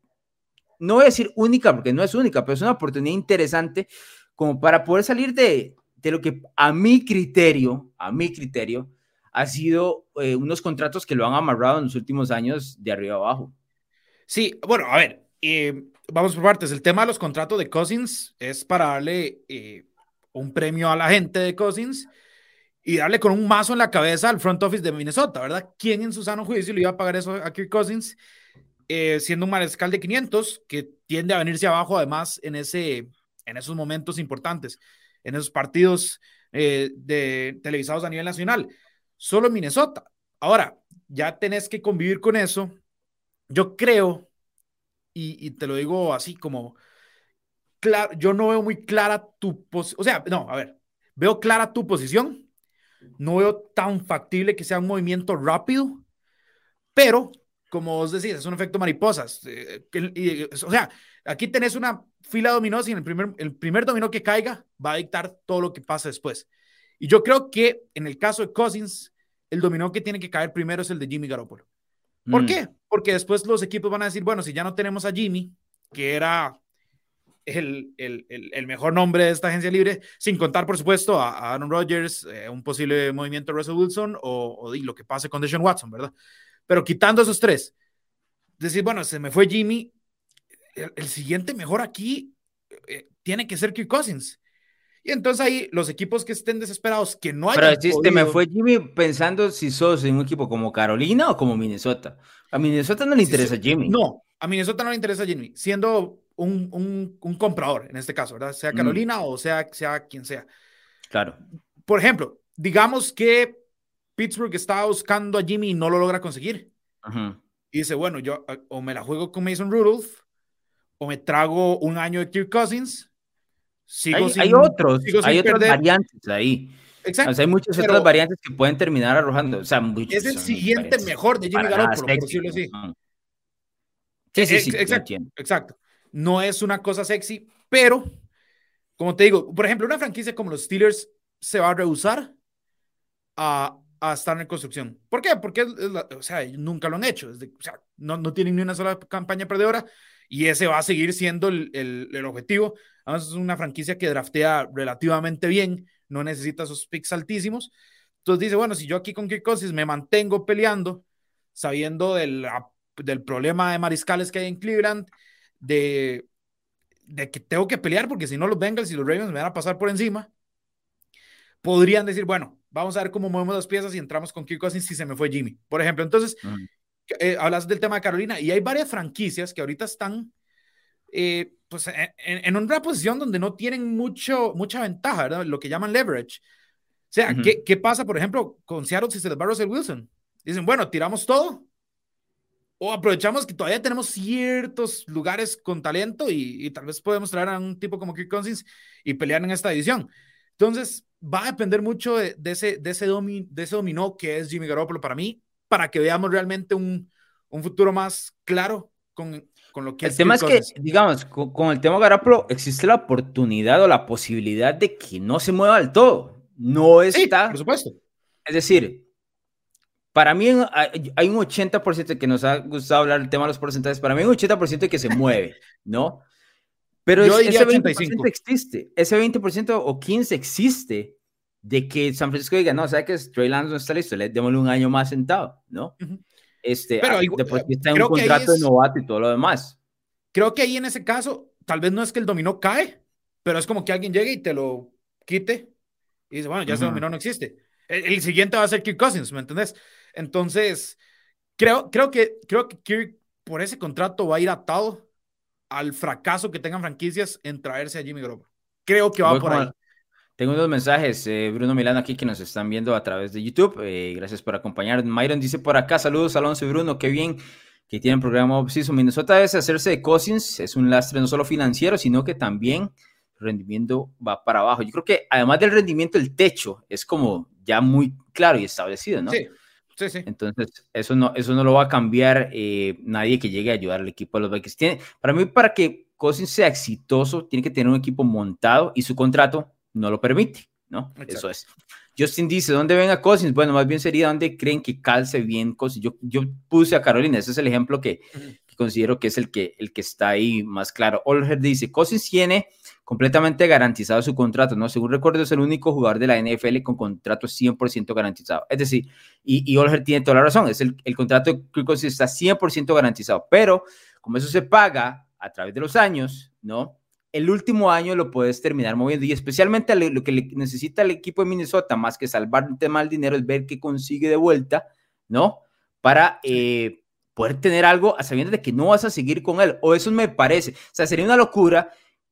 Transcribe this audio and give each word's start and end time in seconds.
no 0.79 0.94
voy 0.94 1.03
a 1.03 1.07
decir 1.07 1.31
única, 1.37 1.75
porque 1.75 1.92
no 1.92 2.03
es 2.03 2.14
única, 2.14 2.44
pero 2.44 2.55
es 2.55 2.62
una 2.62 2.73
oportunidad 2.73 3.14
interesante 3.14 3.87
como 4.35 4.61
para 4.61 4.83
poder 4.83 5.05
salir 5.05 5.35
de, 5.35 5.77
de 5.96 6.11
lo 6.11 6.20
que 6.20 6.42
a 6.57 6.73
mi 6.73 7.05
criterio, 7.05 7.92
a 7.99 8.11
mi 8.11 8.33
criterio, 8.33 8.88
ha 9.33 9.47
sido 9.47 10.07
eh, 10.16 10.37
unos 10.37 10.62
contratos 10.62 11.07
que 11.07 11.14
lo 11.14 11.27
han 11.27 11.35
amarrado 11.35 11.79
en 11.79 11.85
los 11.85 11.95
últimos 11.95 12.31
años 12.31 12.83
de 12.83 12.93
arriba 12.93 13.16
abajo. 13.16 13.53
Sí, 14.27 14.59
bueno, 14.66 14.87
a 14.88 14.97
ver, 14.97 15.27
eh, 15.43 15.85
vamos 16.12 16.35
por 16.35 16.45
partes. 16.45 16.73
El 16.73 16.83
tema 16.83 17.03
de 17.03 17.09
los 17.09 17.19
contratos 17.19 17.59
de 17.59 17.71
Cousins 17.71 18.35
es 18.38 18.64
para 18.64 18.87
darle 18.87 19.43
eh, 19.49 19.87
un 20.33 20.53
premio 20.53 20.90
a 20.90 20.97
la 20.97 21.09
gente 21.09 21.38
de 21.38 21.55
Cousins 21.55 22.09
y 22.83 22.97
darle 22.97 23.21
con 23.21 23.33
un 23.33 23.47
mazo 23.47 23.73
en 23.73 23.79
la 23.79 23.90
cabeza 23.90 24.31
al 24.31 24.40
front 24.40 24.62
office 24.62 24.83
de 24.83 24.93
Minnesota, 24.93 25.40
¿verdad? 25.40 25.71
¿Quién 25.79 26.03
en 26.03 26.12
su 26.12 26.23
sano 26.23 26.45
juicio 26.45 26.73
le 26.75 26.81
iba 26.81 26.90
a 26.90 26.97
pagar 26.97 27.16
eso 27.16 27.35
a 27.35 27.53
Kirk 27.53 27.69
Cousins 27.69 28.16
eh, 28.88 29.21
siendo 29.21 29.45
un 29.45 29.51
mariscal 29.51 29.90
de 29.90 30.01
500 30.01 30.62
que 30.66 30.90
tiende 31.07 31.35
a 31.35 31.38
venirse 31.38 31.66
abajo 31.66 31.97
además 31.97 32.40
en, 32.43 32.57
ese, 32.57 33.09
en 33.47 33.57
esos 33.57 33.77
momentos 33.77 34.19
importantes, 34.19 34.81
en 35.23 35.35
esos 35.35 35.51
partidos 35.51 36.21
eh, 36.53 36.90
de, 36.97 37.61
televisados 37.62 38.03
a 38.05 38.11
nivel 38.11 38.25
nacional? 38.25 38.69
Solo 39.22 39.50
Minnesota. 39.50 40.11
Ahora, 40.40 40.80
ya 41.06 41.38
tenés 41.38 41.68
que 41.68 41.83
convivir 41.83 42.20
con 42.20 42.37
eso. 42.37 42.70
Yo 43.48 43.76
creo, 43.76 44.30
y, 45.12 45.50
te 45.50 45.66
lo 45.66 45.76
digo 45.76 46.14
así 46.14 46.35
como, 46.35 46.74
claro, 47.80 48.12
yo 48.16 48.33
no 48.33 48.48
veo 48.48 48.62
muy 48.62 48.83
clara 48.87 49.28
tu 49.38 49.68
posición, 49.68 50.00
o 50.00 50.04
sea, 50.04 50.24
no, 50.26 50.48
a 50.48 50.56
ver, 50.56 50.78
veo 51.16 51.38
clara 51.38 51.74
tu 51.74 51.87
posición, 51.87 52.48
no 53.18 53.37
veo 53.37 53.59
tan 53.74 54.06
factible 54.06 54.56
que 54.56 54.64
sea 54.64 54.78
un 54.78 54.87
movimiento 54.87 55.37
rápido, 55.37 56.02
pero 56.94 57.30
como 57.68 57.98
vos 57.98 58.12
decís, 58.12 58.38
es 58.38 58.46
un 58.46 58.54
efecto 58.54 58.78
mariposas. 58.78 59.42
Eh, 59.46 60.48
o 60.50 60.70
sea, 60.70 60.90
aquí 61.26 61.46
tenés 61.48 61.76
una 61.76 62.02
fila 62.22 62.50
de 62.50 62.54
dominós 62.54 62.88
y 62.88 62.92
el 62.92 63.04
primer, 63.04 63.35
el 63.37 63.54
primer 63.54 63.85
dominó 63.85 64.11
que 64.11 64.22
caiga 64.22 64.64
va 64.85 64.92
a 64.92 64.96
dictar 64.96 65.38
todo 65.44 65.61
lo 65.61 65.72
que 65.74 65.83
pasa 65.83 66.09
después. 66.09 66.48
Y 67.00 67.08
yo 67.08 67.24
creo 67.24 67.50
que 67.50 67.82
en 67.94 68.06
el 68.06 68.18
caso 68.18 68.46
de 68.46 68.52
Cousins, 68.52 69.12
el 69.50 69.60
dominó 69.60 69.90
que 69.90 70.00
tiene 70.00 70.20
que 70.20 70.30
caer 70.30 70.52
primero 70.52 70.82
es 70.82 70.90
el 70.90 71.00
de 71.00 71.08
Jimmy 71.08 71.26
Garoppolo. 71.26 71.66
¿Por 72.30 72.42
mm. 72.42 72.46
qué? 72.46 72.68
Porque 72.86 73.12
después 73.12 73.44
los 73.46 73.62
equipos 73.64 73.90
van 73.90 74.02
a 74.02 74.04
decir, 74.04 74.22
bueno, 74.22 74.42
si 74.42 74.52
ya 74.52 74.62
no 74.62 74.74
tenemos 74.74 75.04
a 75.04 75.10
Jimmy, 75.10 75.52
que 75.92 76.14
era 76.14 76.60
el, 77.44 77.94
el, 77.96 78.26
el, 78.28 78.66
mejor 78.66 78.92
nombre 78.92 79.24
de 79.24 79.30
esta 79.30 79.48
agencia 79.48 79.70
libre, 79.70 80.00
sin 80.18 80.36
contar, 80.36 80.66
por 80.66 80.78
supuesto, 80.78 81.20
a, 81.20 81.54
Aaron 81.54 81.70
Rodgers, 81.70 82.28
eh, 82.30 82.48
un 82.48 82.62
posible 82.62 83.12
movimiento 83.12 83.52
de 83.52 83.56
Russell 83.56 83.74
Wilson 83.74 84.16
o, 84.22 84.58
o 84.60 84.74
lo 84.74 84.94
que 84.94 85.04
pase 85.04 85.28
con 85.28 85.40
Deshaun 85.40 85.64
Watson, 85.64 85.90
¿verdad? 85.90 86.12
Pero 86.66 86.84
quitando 86.84 87.22
esos 87.22 87.40
tres, 87.40 87.74
decir, 88.58 88.82
bueno, 88.82 89.02
se 89.04 89.18
me 89.18 89.30
fue 89.30 89.48
Jimmy, 89.48 89.92
el, 90.74 91.08
siguiente 91.08 91.54
mejor 91.54 91.80
aquí 91.80 92.34
eh, 92.86 93.08
tiene 93.22 93.46
que 93.46 93.56
ser 93.56 93.72
Kirk 93.72 93.88
Cousins. 93.88 94.39
Y 95.02 95.12
entonces 95.12 95.44
ahí 95.44 95.68
los 95.72 95.88
equipos 95.88 96.24
que 96.24 96.32
estén 96.32 96.60
desesperados, 96.60 97.16
que 97.16 97.32
no 97.32 97.50
hay. 97.50 97.58
Pero 97.58 97.80
si 97.80 98.10
me 98.10 98.26
fue 98.26 98.46
Jimmy 98.46 98.78
pensando 98.78 99.50
si 99.50 99.70
sos 99.70 100.04
en 100.04 100.16
un 100.16 100.22
equipo 100.22 100.48
como 100.48 100.72
Carolina 100.72 101.30
o 101.30 101.36
como 101.36 101.56
Minnesota. 101.56 102.18
A 102.50 102.58
Minnesota 102.58 103.06
no 103.06 103.14
le 103.14 103.22
interesa 103.22 103.56
Jimmy. 103.56 103.88
No, 103.88 104.24
a 104.38 104.46
Minnesota 104.46 104.84
no 104.84 104.90
le 104.90 104.96
interesa 104.96 105.24
Jimmy, 105.24 105.52
siendo 105.54 106.24
un, 106.36 106.68
un, 106.72 107.18
un 107.20 107.34
comprador 107.36 107.86
en 107.88 107.96
este 107.96 108.14
caso, 108.14 108.34
¿verdad? 108.34 108.52
Sea 108.52 108.72
mm. 108.72 108.76
Carolina 108.76 109.20
o 109.22 109.38
sea, 109.38 109.68
sea 109.72 110.06
quien 110.06 110.24
sea. 110.24 110.46
Claro. 111.08 111.36
Por 111.84 111.98
ejemplo, 111.98 112.40
digamos 112.56 113.12
que 113.12 113.56
Pittsburgh 114.14 114.54
está 114.54 114.84
buscando 114.84 115.38
a 115.38 115.42
Jimmy 115.42 115.70
y 115.70 115.74
no 115.74 115.88
lo 115.88 115.98
logra 115.98 116.20
conseguir. 116.20 116.72
Y 117.70 117.78
dice, 117.78 117.94
bueno, 117.94 118.18
yo 118.18 118.44
o 118.68 118.82
me 118.82 118.92
la 118.92 119.02
juego 119.02 119.32
con 119.32 119.44
Mason 119.44 119.70
Rudolph 119.70 120.20
o 120.98 121.06
me 121.06 121.16
trago 121.16 121.78
un 121.78 121.96
año 121.96 122.20
de 122.20 122.30
Kirk 122.30 122.50
Cousins. 122.50 123.10
Sigo 123.92 124.29
hay, 124.37 124.55
otros, 124.55 125.03
hay 125.24 125.40
otras 125.40 125.59
variantes 125.59 126.29
ahí. 126.29 126.70
Exacto. 127.03 127.40
hay 127.40 127.46
muchas 127.48 127.76
otras 127.76 128.05
variantes 128.05 128.38
que 128.40 128.55
pueden 128.55 128.79
terminar 128.79 129.16
arrojando. 129.16 129.59
O 129.59 129.64
sea, 129.64 129.83
es 130.11 130.24
el 130.26 130.38
siguiente 130.38 130.96
mejor 131.05 131.40
de 131.40 131.48
Jimmy 131.48 131.64
Garoppolo, 131.64 132.07
por 132.07 132.20
decirlo 132.20 132.50
así. 132.50 132.70
Sí, 134.33 134.46
sí, 134.46 134.61
sí. 134.61 134.70
Exacto, 134.76 135.14
exacto. 135.35 135.76
No 136.12 136.40
es 136.40 136.62
una 136.62 136.81
cosa 136.81 137.05
sexy, 137.05 137.48
pero, 137.68 138.05
como 138.94 139.16
te 139.16 139.24
digo, 139.24 139.53
por 139.53 139.66
ejemplo, 139.66 139.88
una 139.88 139.98
franquicia 139.98 140.37
como 140.37 140.50
los 140.50 140.62
Steelers 140.62 141.09
se 141.40 141.59
va 141.59 141.70
a 141.70 141.74
rehusar 141.74 142.33
a, 143.37 143.76
a 143.98 144.12
estar 144.12 144.40
en 144.40 144.46
construcción. 144.46 145.00
¿Por 145.09 145.20
qué? 145.20 145.35
Porque, 145.42 145.62
o 145.62 146.22
sea, 146.22 146.46
nunca 146.57 146.88
lo 146.88 146.94
han 146.94 147.05
hecho. 147.05 147.31
o 147.31 147.62
sea, 147.62 147.83
no, 147.96 148.16
no 148.16 148.33
tienen 148.33 148.55
ni 148.55 148.62
una 148.62 148.76
sola 148.76 149.00
campaña 149.00 149.48
perdedora 149.48 149.85
y 150.33 150.47
ese 150.47 150.69
va 150.69 150.79
a 150.79 150.83
seguir 150.83 151.12
siendo 151.12 151.49
el, 151.49 151.71
el, 151.75 152.25
objetivo. 152.25 152.75
Además, 153.05 153.27
es 153.27 153.35
una 153.35 153.57
franquicia 153.57 153.99
que 153.99 154.09
draftea 154.09 154.71
relativamente 154.73 155.49
bien, 155.49 155.90
no 156.09 156.23
necesita 156.23 156.62
esos 156.62 156.87
picks 156.87 157.12
altísimos. 157.12 157.73
Entonces 158.19 158.40
dice, 158.40 158.55
bueno, 158.55 158.77
si 158.77 158.87
yo 158.87 158.97
aquí 158.97 159.12
con 159.12 159.29
Kirk 159.29 159.43
Cousins 159.43 159.73
me 159.73 159.85
mantengo 159.85 160.47
peleando, 160.47 161.05
sabiendo 161.53 162.14
del, 162.14 162.47
del 162.97 163.23
problema 163.25 163.73
de 163.73 163.81
mariscales 163.81 164.31
que 164.31 164.38
hay 164.38 164.47
en 164.47 164.61
Cleveland, 164.61 165.09
de, 165.59 166.29
de 167.07 167.29
que 167.31 167.40
tengo 167.40 167.66
que 167.66 167.79
pelear 167.79 168.07
porque 168.07 168.29
si 168.29 168.38
no 168.38 168.47
los 168.47 168.59
Bengals 168.59 168.93
y 168.93 168.95
los 168.95 169.05
Ravens 169.05 169.33
me 169.33 169.40
van 169.40 169.47
a 169.47 169.53
pasar 169.53 169.79
por 169.79 169.90
encima, 169.90 170.31
podrían 171.61 172.07
decir, 172.07 172.25
bueno, 172.25 172.57
vamos 172.71 172.97
a 172.97 173.03
ver 173.03 173.11
cómo 173.11 173.29
movemos 173.29 173.57
las 173.57 173.66
piezas 173.66 173.97
y 173.97 173.99
entramos 173.99 174.33
con 174.33 174.45
Kirk 174.45 174.61
Cousins 174.61 174.87
si 174.87 174.95
se 174.95 175.07
me 175.07 175.16
fue 175.16 175.29
Jimmy, 175.29 175.59
por 175.69 175.83
ejemplo. 175.83 176.05
Entonces, 176.05 176.37
eh, 177.18 177.37
hablas 177.38 177.66
del 177.66 177.81
tema 177.81 177.96
de 177.96 178.03
Carolina 178.03 178.40
y 178.40 178.51
hay 178.51 178.61
varias 178.61 178.88
franquicias 178.88 179.53
que 179.53 179.61
ahorita 179.61 179.85
están 179.85 180.33
eh, 181.12 181.55
pues 181.68 181.88
en, 182.18 182.57
una 182.57 182.83
posición 182.83 183.18
donde 183.18 183.38
no 183.38 183.55
tienen 183.55 183.96
mucho, 183.96 184.55
mucha 184.55 184.81
ventaja, 184.81 185.25
¿verdad? 185.25 185.46
Lo 185.46 185.59
que 185.59 185.68
llaman 185.68 185.92
leverage. 185.92 186.40
O 186.40 187.12
sea, 187.12 187.35
¿qué, 187.35 187.62
¿qué, 187.64 187.77
pasa, 187.77 188.05
por 188.05 188.16
ejemplo, 188.16 188.59
con 188.64 188.87
Seattle 188.87 189.11
si 189.11 189.18
se 189.18 189.29
les 189.29 189.37
va 189.37 189.46
Russell 189.46 189.68
Wilson? 189.68 190.09
Dicen, 190.44 190.64
bueno, 190.64 190.88
tiramos 190.88 191.27
todo 191.27 191.64
o 192.83 192.92
aprovechamos 192.94 193.44
que 193.44 193.53
todavía 193.53 193.83
tenemos 193.83 194.07
ciertos 194.09 195.07
lugares 195.07 195.55
con 195.62 195.83
talento 195.83 196.31
y, 196.31 196.70
tal 196.70 196.87
vez 196.87 197.03
podemos 197.03 197.31
traer 197.31 197.51
a 197.51 197.59
un 197.59 197.79
tipo 197.79 197.99
como 197.99 198.14
Kirk 198.14 198.31
Cousins 198.31 198.64
y 199.05 199.14
pelear 199.14 199.44
en 199.44 199.51
esta 199.51 199.70
edición. 199.70 200.09
Entonces, 200.53 201.05
va 201.23 201.42
a 201.42 201.46
depender 201.51 201.83
mucho 201.83 202.16
de, 202.16 202.35
ese, 202.46 202.79
de, 202.79 202.90
ese, 202.90 203.07
de 203.51 203.62
ese 203.62 203.75
dominó 203.77 204.16
que 204.16 204.38
es 204.38 204.49
Jimmy 204.49 204.66
Garoppolo 204.66 204.99
para 204.99 205.14
mí, 205.14 205.42
para 205.70 205.88
que 205.88 206.00
veamos 206.00 206.33
realmente 206.33 206.74
un, 206.74 207.11
un 207.48 207.62
futuro 207.62 207.92
más 207.92 208.37
claro 208.44 208.92
con, 209.14 209.48
con 209.72 209.85
lo 209.85 209.96
que 209.96 210.06
el 210.06 210.16
tema 210.16 210.35
es 210.35 210.42
que, 210.42 210.61
digamos, 210.80 211.24
con, 211.24 211.70
el 211.70 211.80
tema 211.80 212.00
Garoppolo 212.00 212.46
existe 212.48 212.88
la 212.88 212.96
oportunidad 212.96 213.80
o 213.83 213.87
la 213.87 214.04
posibilidad 214.04 214.74
de 214.74 214.98
que 214.98 215.20
no 215.20 215.38
se 215.38 215.52
mueva 215.52 215.78
del 215.78 215.92
todo. 215.92 216.42
No 216.56 217.02
está. 217.02 217.48
por 217.48 217.59
supuesto. 217.59 217.90
Es 218.44 218.54
decir, 218.54 219.06
para 220.12 220.35
mí 220.35 220.48
hay 220.48 221.28
un 221.28 221.37
80% 221.37 222.18
que 222.18 222.26
nos 222.26 222.42
ha 222.42 222.56
gustado 222.56 223.02
hablar 223.02 223.20
del 223.20 223.30
tema 223.30 223.44
de 223.44 223.48
los 223.48 223.59
porcentajes. 223.61 224.00
Para 224.00 224.16
mí 224.16 224.22
hay 224.22 224.26
un 224.26 224.35
80% 224.35 224.78
de 224.78 224.88
que 224.88 224.98
se 224.98 225.09
mueve, 225.16 225.54
¿no? 225.85 226.20
Pero 227.04 227.24
ese 227.24 227.64
20% 227.64 228.26
existe. 228.26 228.90
Ese 228.96 229.20
20% 229.20 229.80
o 229.85 230.00
15% 230.00 230.33
existe 230.33 231.19
de 231.62 231.88
que 231.88 232.12
San 232.14 232.31
Francisco 232.31 232.57
diga, 232.57 232.73
no, 232.73 232.88
¿sabes 232.88 233.05
que 233.07 233.31
Trey 233.31 233.49
Lance 233.49 233.70
no 233.70 233.77
está 233.77 233.94
listo? 233.94 234.16
Le 234.16 234.29
démosle 234.29 234.59
un 234.59 234.68
año 234.68 234.88
más 234.88 235.11
sentado, 235.11 235.62
¿no? 235.68 235.96
Este, 236.62 237.01
Pero 237.01 237.18
ah, 237.18 237.20
después 237.37 237.64
está 237.68 237.90
en 237.90 238.03
un 238.03 238.09
contrato 238.09 238.53
de 238.53 238.59
novato 238.61 238.99
y 238.99 239.07
todo 239.07 239.20
lo 239.20 239.31
demás. 239.31 239.79
Creo 240.33 240.55
que 240.55 240.62
ahí 240.62 240.77
en 240.77 240.85
ese 240.85 241.05
caso, 241.05 241.53
tal 241.66 241.81
vez 241.81 241.92
no 241.92 242.03
es 242.03 242.12
que 242.12 242.20
el 242.20 242.27
dominó 242.27 242.61
cae, 242.61 243.03
pero 243.42 243.59
es 243.59 243.66
como 243.66 243.85
que 243.85 243.92
alguien 243.92 244.12
llegue 244.12 244.33
y 244.33 244.38
te 244.38 244.53
lo 244.53 244.92
quite 245.27 245.70
y 246.31 246.37
dice, 246.37 246.49
bueno, 246.49 246.62
ya 246.62 246.75
ese 246.75 246.85
dominó 246.85 247.11
no 247.11 247.16
existe. 247.16 247.57
El, 247.88 248.23
siguiente 248.23 248.57
va 248.57 248.62
a 248.62 248.68
ser 248.68 248.85
Kirk 248.85 248.96
Cousins, 248.96 249.33
¿me 249.33 249.40
entendés? 249.40 249.75
Entonces, 250.14 250.96
creo, 251.57 251.90
creo, 251.90 252.11
que, 252.12 252.37
creo 252.46 252.68
que 252.68 252.79
Kirk 252.79 253.16
por 253.42 253.61
ese 253.61 253.79
contrato 253.79 254.29
va 254.29 254.37
a 254.37 254.40
ir 254.40 254.49
atado 254.49 255.11
al 255.68 255.92
fracaso 255.92 256.53
que 256.53 256.61
tengan 256.61 256.81
franquicias 256.81 257.40
en 257.42 257.61
traerse 257.61 257.99
a 257.99 258.03
Jimmy 258.03 258.20
Garoppolo. 258.20 258.49
Creo 258.85 259.11
que 259.11 259.25
va 259.25 259.38
por 259.40 259.53
ahí. 259.53 259.68
Tengo 260.40 260.55
unos 260.55 260.70
mensajes, 260.70 261.26
eh, 261.26 261.50
Bruno 261.53 261.74
Milano 261.74 261.98
aquí 261.98 262.16
que 262.16 262.24
nos 262.24 262.40
están 262.40 262.70
viendo 262.70 262.94
a 262.94 263.03
través 263.03 263.35
de 263.35 263.42
YouTube. 263.42 263.79
Eh, 263.83 264.14
gracias 264.16 264.40
por 264.40 264.55
acompañar. 264.55 265.05
Myron 265.05 265.38
dice 265.38 265.59
por 265.59 265.76
acá, 265.76 265.98
saludos 265.98 266.35
Alonso 266.35 266.64
y 266.64 266.68
Bruno, 266.70 266.98
qué 266.98 267.11
bien 267.11 267.37
que 267.87 268.00
tienen 268.00 268.20
programa 268.20 268.59
off-season. 268.59 268.96
Minnesota 268.96 269.35
debe 269.35 269.44
hacerse 269.44 269.90
de 269.90 270.00
Cousins, 270.00 270.59
es 270.61 270.76
un 270.76 270.88
lastre 270.88 271.20
no 271.20 271.26
solo 271.26 271.44
financiero, 271.44 271.98
sino 271.98 272.24
que 272.24 272.35
también 272.35 272.90
rendimiento 273.37 274.12
va 274.26 274.42
para 274.42 274.61
abajo. 274.61 274.81
Yo 274.81 274.90
creo 274.92 275.05
que 275.05 275.26
además 275.29 275.61
del 275.61 275.72
rendimiento, 275.72 276.16
el 276.16 276.35
techo 276.35 276.87
es 276.88 277.05
como 277.05 277.50
ya 277.62 277.83
muy 277.83 278.14
claro 278.33 278.59
y 278.59 278.64
establecido, 278.64 279.20
¿no? 279.20 279.33
Sí, 279.33 279.46
sí, 279.94 280.09
sí. 280.09 280.22
Entonces, 280.24 280.88
eso 280.94 281.14
no, 281.16 281.35
eso 281.37 281.53
no 281.53 281.64
lo 281.64 281.74
va 281.74 281.83
a 281.83 281.88
cambiar 281.88 282.48
eh, 282.55 282.98
nadie 283.03 283.38
que 283.38 283.50
llegue 283.50 283.72
a 283.72 283.74
ayudar 283.74 284.00
al 284.00 284.09
equipo 284.09 284.38
de 284.38 284.42
los 284.44 284.50
Vikings. 284.50 284.76
Tiene, 284.79 285.00
para 285.20 285.35
mí, 285.35 285.44
para 285.44 285.74
que 285.74 286.09
Cousins 286.16 286.48
sea 286.48 286.66
exitoso, 286.66 287.44
tiene 287.44 287.62
que 287.62 287.68
tener 287.68 287.88
un 287.88 287.96
equipo 287.96 288.24
montado 288.24 288.92
y 288.94 289.03
su 289.03 289.14
contrato 289.14 289.74
no 289.92 290.11
lo 290.11 290.20
permite, 290.20 290.68
¿no? 290.88 291.12
Eso 291.26 291.50
es. 291.50 291.66
Justin 292.18 292.48
dice, 292.48 292.72
¿dónde 292.72 292.96
ven 292.96 293.11
a 293.11 293.20
Cousins? 293.20 293.55
Bueno, 293.55 293.72
más 293.72 293.87
bien 293.87 294.00
sería 294.00 294.29
donde 294.29 294.57
creen 294.57 294.83
que 294.83 295.00
calce 295.00 295.40
bien 295.40 295.74
Cousins. 295.74 296.05
Yo, 296.05 296.16
yo 296.20 296.42
puse 296.68 296.94
a 296.96 297.03
Carolina, 297.03 297.38
ese 297.38 297.53
es 297.53 297.59
el 297.59 297.66
ejemplo 297.66 298.00
que, 298.00 298.20
considero 298.76 299.18
que 299.18 299.29
es 299.29 299.38
el 299.38 299.50
que, 299.50 299.74
el 299.79 299.92
que 299.92 300.00
está 300.00 300.31
ahí 300.31 300.62
más 300.62 300.92
claro. 300.92 301.22
Olger 301.24 301.61
dice, 301.61 301.92
Cousins 301.92 302.29
tiene 302.29 302.66
completamente 303.05 303.66
garantizado 303.66 304.22
su 304.22 304.35
contrato, 304.35 304.76
¿no? 304.76 304.88
Según 304.88 305.11
recuerdo, 305.11 305.42
es 305.42 305.53
el 305.53 305.61
único 305.61 305.92
jugador 305.92 306.18
de 306.18 306.26
la 306.26 306.40
NFL 306.40 306.83
con 306.83 306.96
contrato 306.96 307.46
100% 307.46 308.14
garantizado. 308.14 308.66
Es 308.68 308.79
decir, 308.79 309.09
y, 309.44 309.70
y 309.70 309.76
Olger 309.76 310.05
tiene 310.05 310.24
toda 310.24 310.37
la 310.37 310.42
razón, 310.42 310.68
es 310.68 310.81
el, 310.81 310.96
el 311.05 311.16
contrato 311.16 311.53
de 311.53 311.85
Cousins 311.85 312.12
está 312.12 312.26
100% 312.26 312.94
garantizado, 312.94 313.46
pero 313.50 313.85
como 314.20 314.37
eso 314.37 314.48
se 314.48 314.62
paga 314.62 315.26
a 315.38 315.53
través 315.53 315.74
de 315.74 315.81
los 315.81 315.96
años, 315.96 316.53
¿no? 316.62 316.99
El 317.33 317.51
último 317.51 317.90
año 317.90 318.16
lo 318.16 318.31
puedes 318.31 318.61
terminar 318.61 318.97
moviendo 318.97 319.25
y 319.25 319.33
especialmente 319.33 319.95
lo 319.95 320.25
que 320.25 320.51
necesita 320.55 321.03
el 321.03 321.11
equipo 321.11 321.43
de 321.43 321.49
Minnesota 321.49 321.97
más 321.97 322.19
que 322.19 322.27
salvar 322.27 322.64
un 322.64 322.79
tema 322.79 323.01
del 323.01 323.09
dinero 323.09 323.37
es 323.37 323.47
ver 323.47 323.66
qué 323.66 323.79
consigue 323.79 324.29
de 324.29 324.37
vuelta, 324.37 324.87
¿no? 325.29 325.61
Para 326.01 326.40
eh, 326.43 327.05
poder 327.35 327.61
tener 327.61 327.85
algo 327.85 328.19
a 328.19 328.23
sabiendas 328.23 328.53
de 328.53 328.62
que 328.62 328.73
no 328.73 328.87
vas 328.87 329.05
a 329.05 329.11
seguir 329.11 329.43
con 329.43 329.61
él. 329.61 329.79
O 329.83 329.95
eso 329.95 330.11
me 330.11 330.29
parece. 330.29 330.73
O 330.73 330.93
sea, 330.93 331.07
sería 331.07 331.25
una 331.25 331.37
locura 331.37 331.90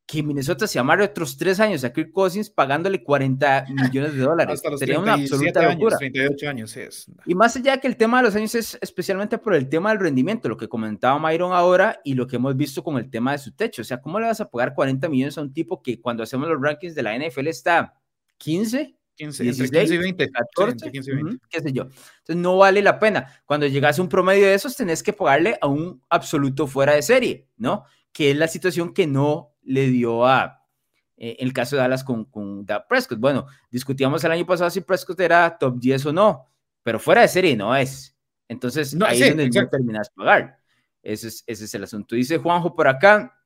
que 0.09 0.23
Minnesota 0.23 0.65
se 0.65 0.79
amarre 0.79 1.03
otros 1.03 1.37
tres 1.37 1.59
años 1.59 1.83
a 1.83 1.93
Kirk 1.93 2.11
Cousins 2.11 2.49
pagándole 2.49 3.03
40 3.03 3.67
millones 3.69 4.15
de 4.15 4.21
dólares. 4.21 4.59
Sería 4.79 4.97
una 4.97 5.13
absoluta 5.13 5.71
locura. 5.71 5.97
38 5.97 6.49
años, 6.49 6.75
es. 6.77 7.05
Y 7.27 7.35
más 7.35 7.55
allá 7.55 7.73
de 7.73 7.79
que 7.79 7.87
el 7.87 7.95
tema 7.95 8.17
de 8.17 8.23
los 8.23 8.35
años 8.35 8.55
es 8.55 8.75
especialmente 8.81 9.37
por 9.37 9.53
el 9.53 9.69
tema 9.69 9.91
del 9.91 9.99
rendimiento, 9.99 10.49
lo 10.49 10.57
que 10.57 10.67
comentaba 10.67 11.19
Myron 11.19 11.53
ahora 11.53 12.01
y 12.03 12.15
lo 12.15 12.25
que 12.25 12.37
hemos 12.37 12.57
visto 12.57 12.83
con 12.83 12.97
el 12.97 13.11
tema 13.11 13.33
de 13.33 13.37
su 13.37 13.51
techo. 13.51 13.83
O 13.83 13.85
sea, 13.85 14.01
¿cómo 14.01 14.19
le 14.19 14.25
vas 14.25 14.41
a 14.41 14.49
pagar 14.49 14.73
40 14.73 15.07
millones 15.09 15.37
a 15.37 15.41
un 15.41 15.53
tipo 15.53 15.79
que 15.83 16.01
cuando 16.01 16.23
hacemos 16.23 16.49
los 16.49 16.59
rankings 16.59 16.95
de 16.95 17.03
la 17.03 17.15
NFL 17.15 17.45
está 17.45 17.93
15? 18.37 18.95
15, 19.13 19.43
16, 19.43 19.91
y 19.91 19.97
20. 19.97 20.31
14, 20.31 20.91
15 20.91 21.11
y 21.11 21.15
20. 21.15 21.37
qué 21.49 21.61
sé 21.61 21.71
yo. 21.71 21.83
Entonces 21.83 22.35
no 22.37 22.57
vale 22.57 22.81
la 22.81 22.97
pena. 22.97 23.27
Cuando 23.45 23.67
llegas 23.67 23.99
a 23.99 24.01
un 24.01 24.09
promedio 24.09 24.47
de 24.47 24.55
esos, 24.55 24.75
tenés 24.75 25.03
que 25.03 25.13
pagarle 25.13 25.59
a 25.61 25.67
un 25.67 26.01
absoluto 26.09 26.65
fuera 26.65 26.93
de 26.93 27.03
serie, 27.03 27.47
¿no? 27.57 27.83
Que 28.11 28.31
es 28.31 28.37
la 28.37 28.47
situación 28.47 28.93
que 28.93 29.07
no 29.07 29.55
le 29.61 29.87
dio 29.87 30.25
a, 30.25 30.65
eh, 31.17 31.35
el 31.39 31.51
caso 31.53 31.75
de 31.75 31.81
Dallas 31.81 32.03
con, 32.03 32.25
con 32.25 32.65
Prescott. 32.87 33.19
Bueno, 33.19 33.45
discutíamos 33.69 34.23
el 34.23 34.31
año 34.31 34.45
pasado 34.45 34.69
si 34.69 34.81
Prescott 34.81 35.19
era 35.19 35.57
top 35.57 35.77
10 35.77 36.05
o 36.07 36.13
no, 36.13 36.47
pero 36.81 36.99
fuera 36.99 37.21
de 37.21 37.27
serie 37.27 37.57
no 37.57 37.75
es. 37.75 38.15
Entonces 38.47 38.95
no, 38.95 39.05
ahí 39.05 39.21
es 39.21 39.29
donde 39.29 39.49
no 39.49 39.69
terminas 39.69 40.09
pagar. 40.09 40.59
Ese 41.03 41.27
es, 41.27 41.43
ese 41.45 41.65
es 41.65 41.73
el 41.75 41.83
asunto. 41.83 42.15
Dice 42.15 42.37
Juanjo 42.37 42.73
por 42.73 42.87
acá, 42.87 43.37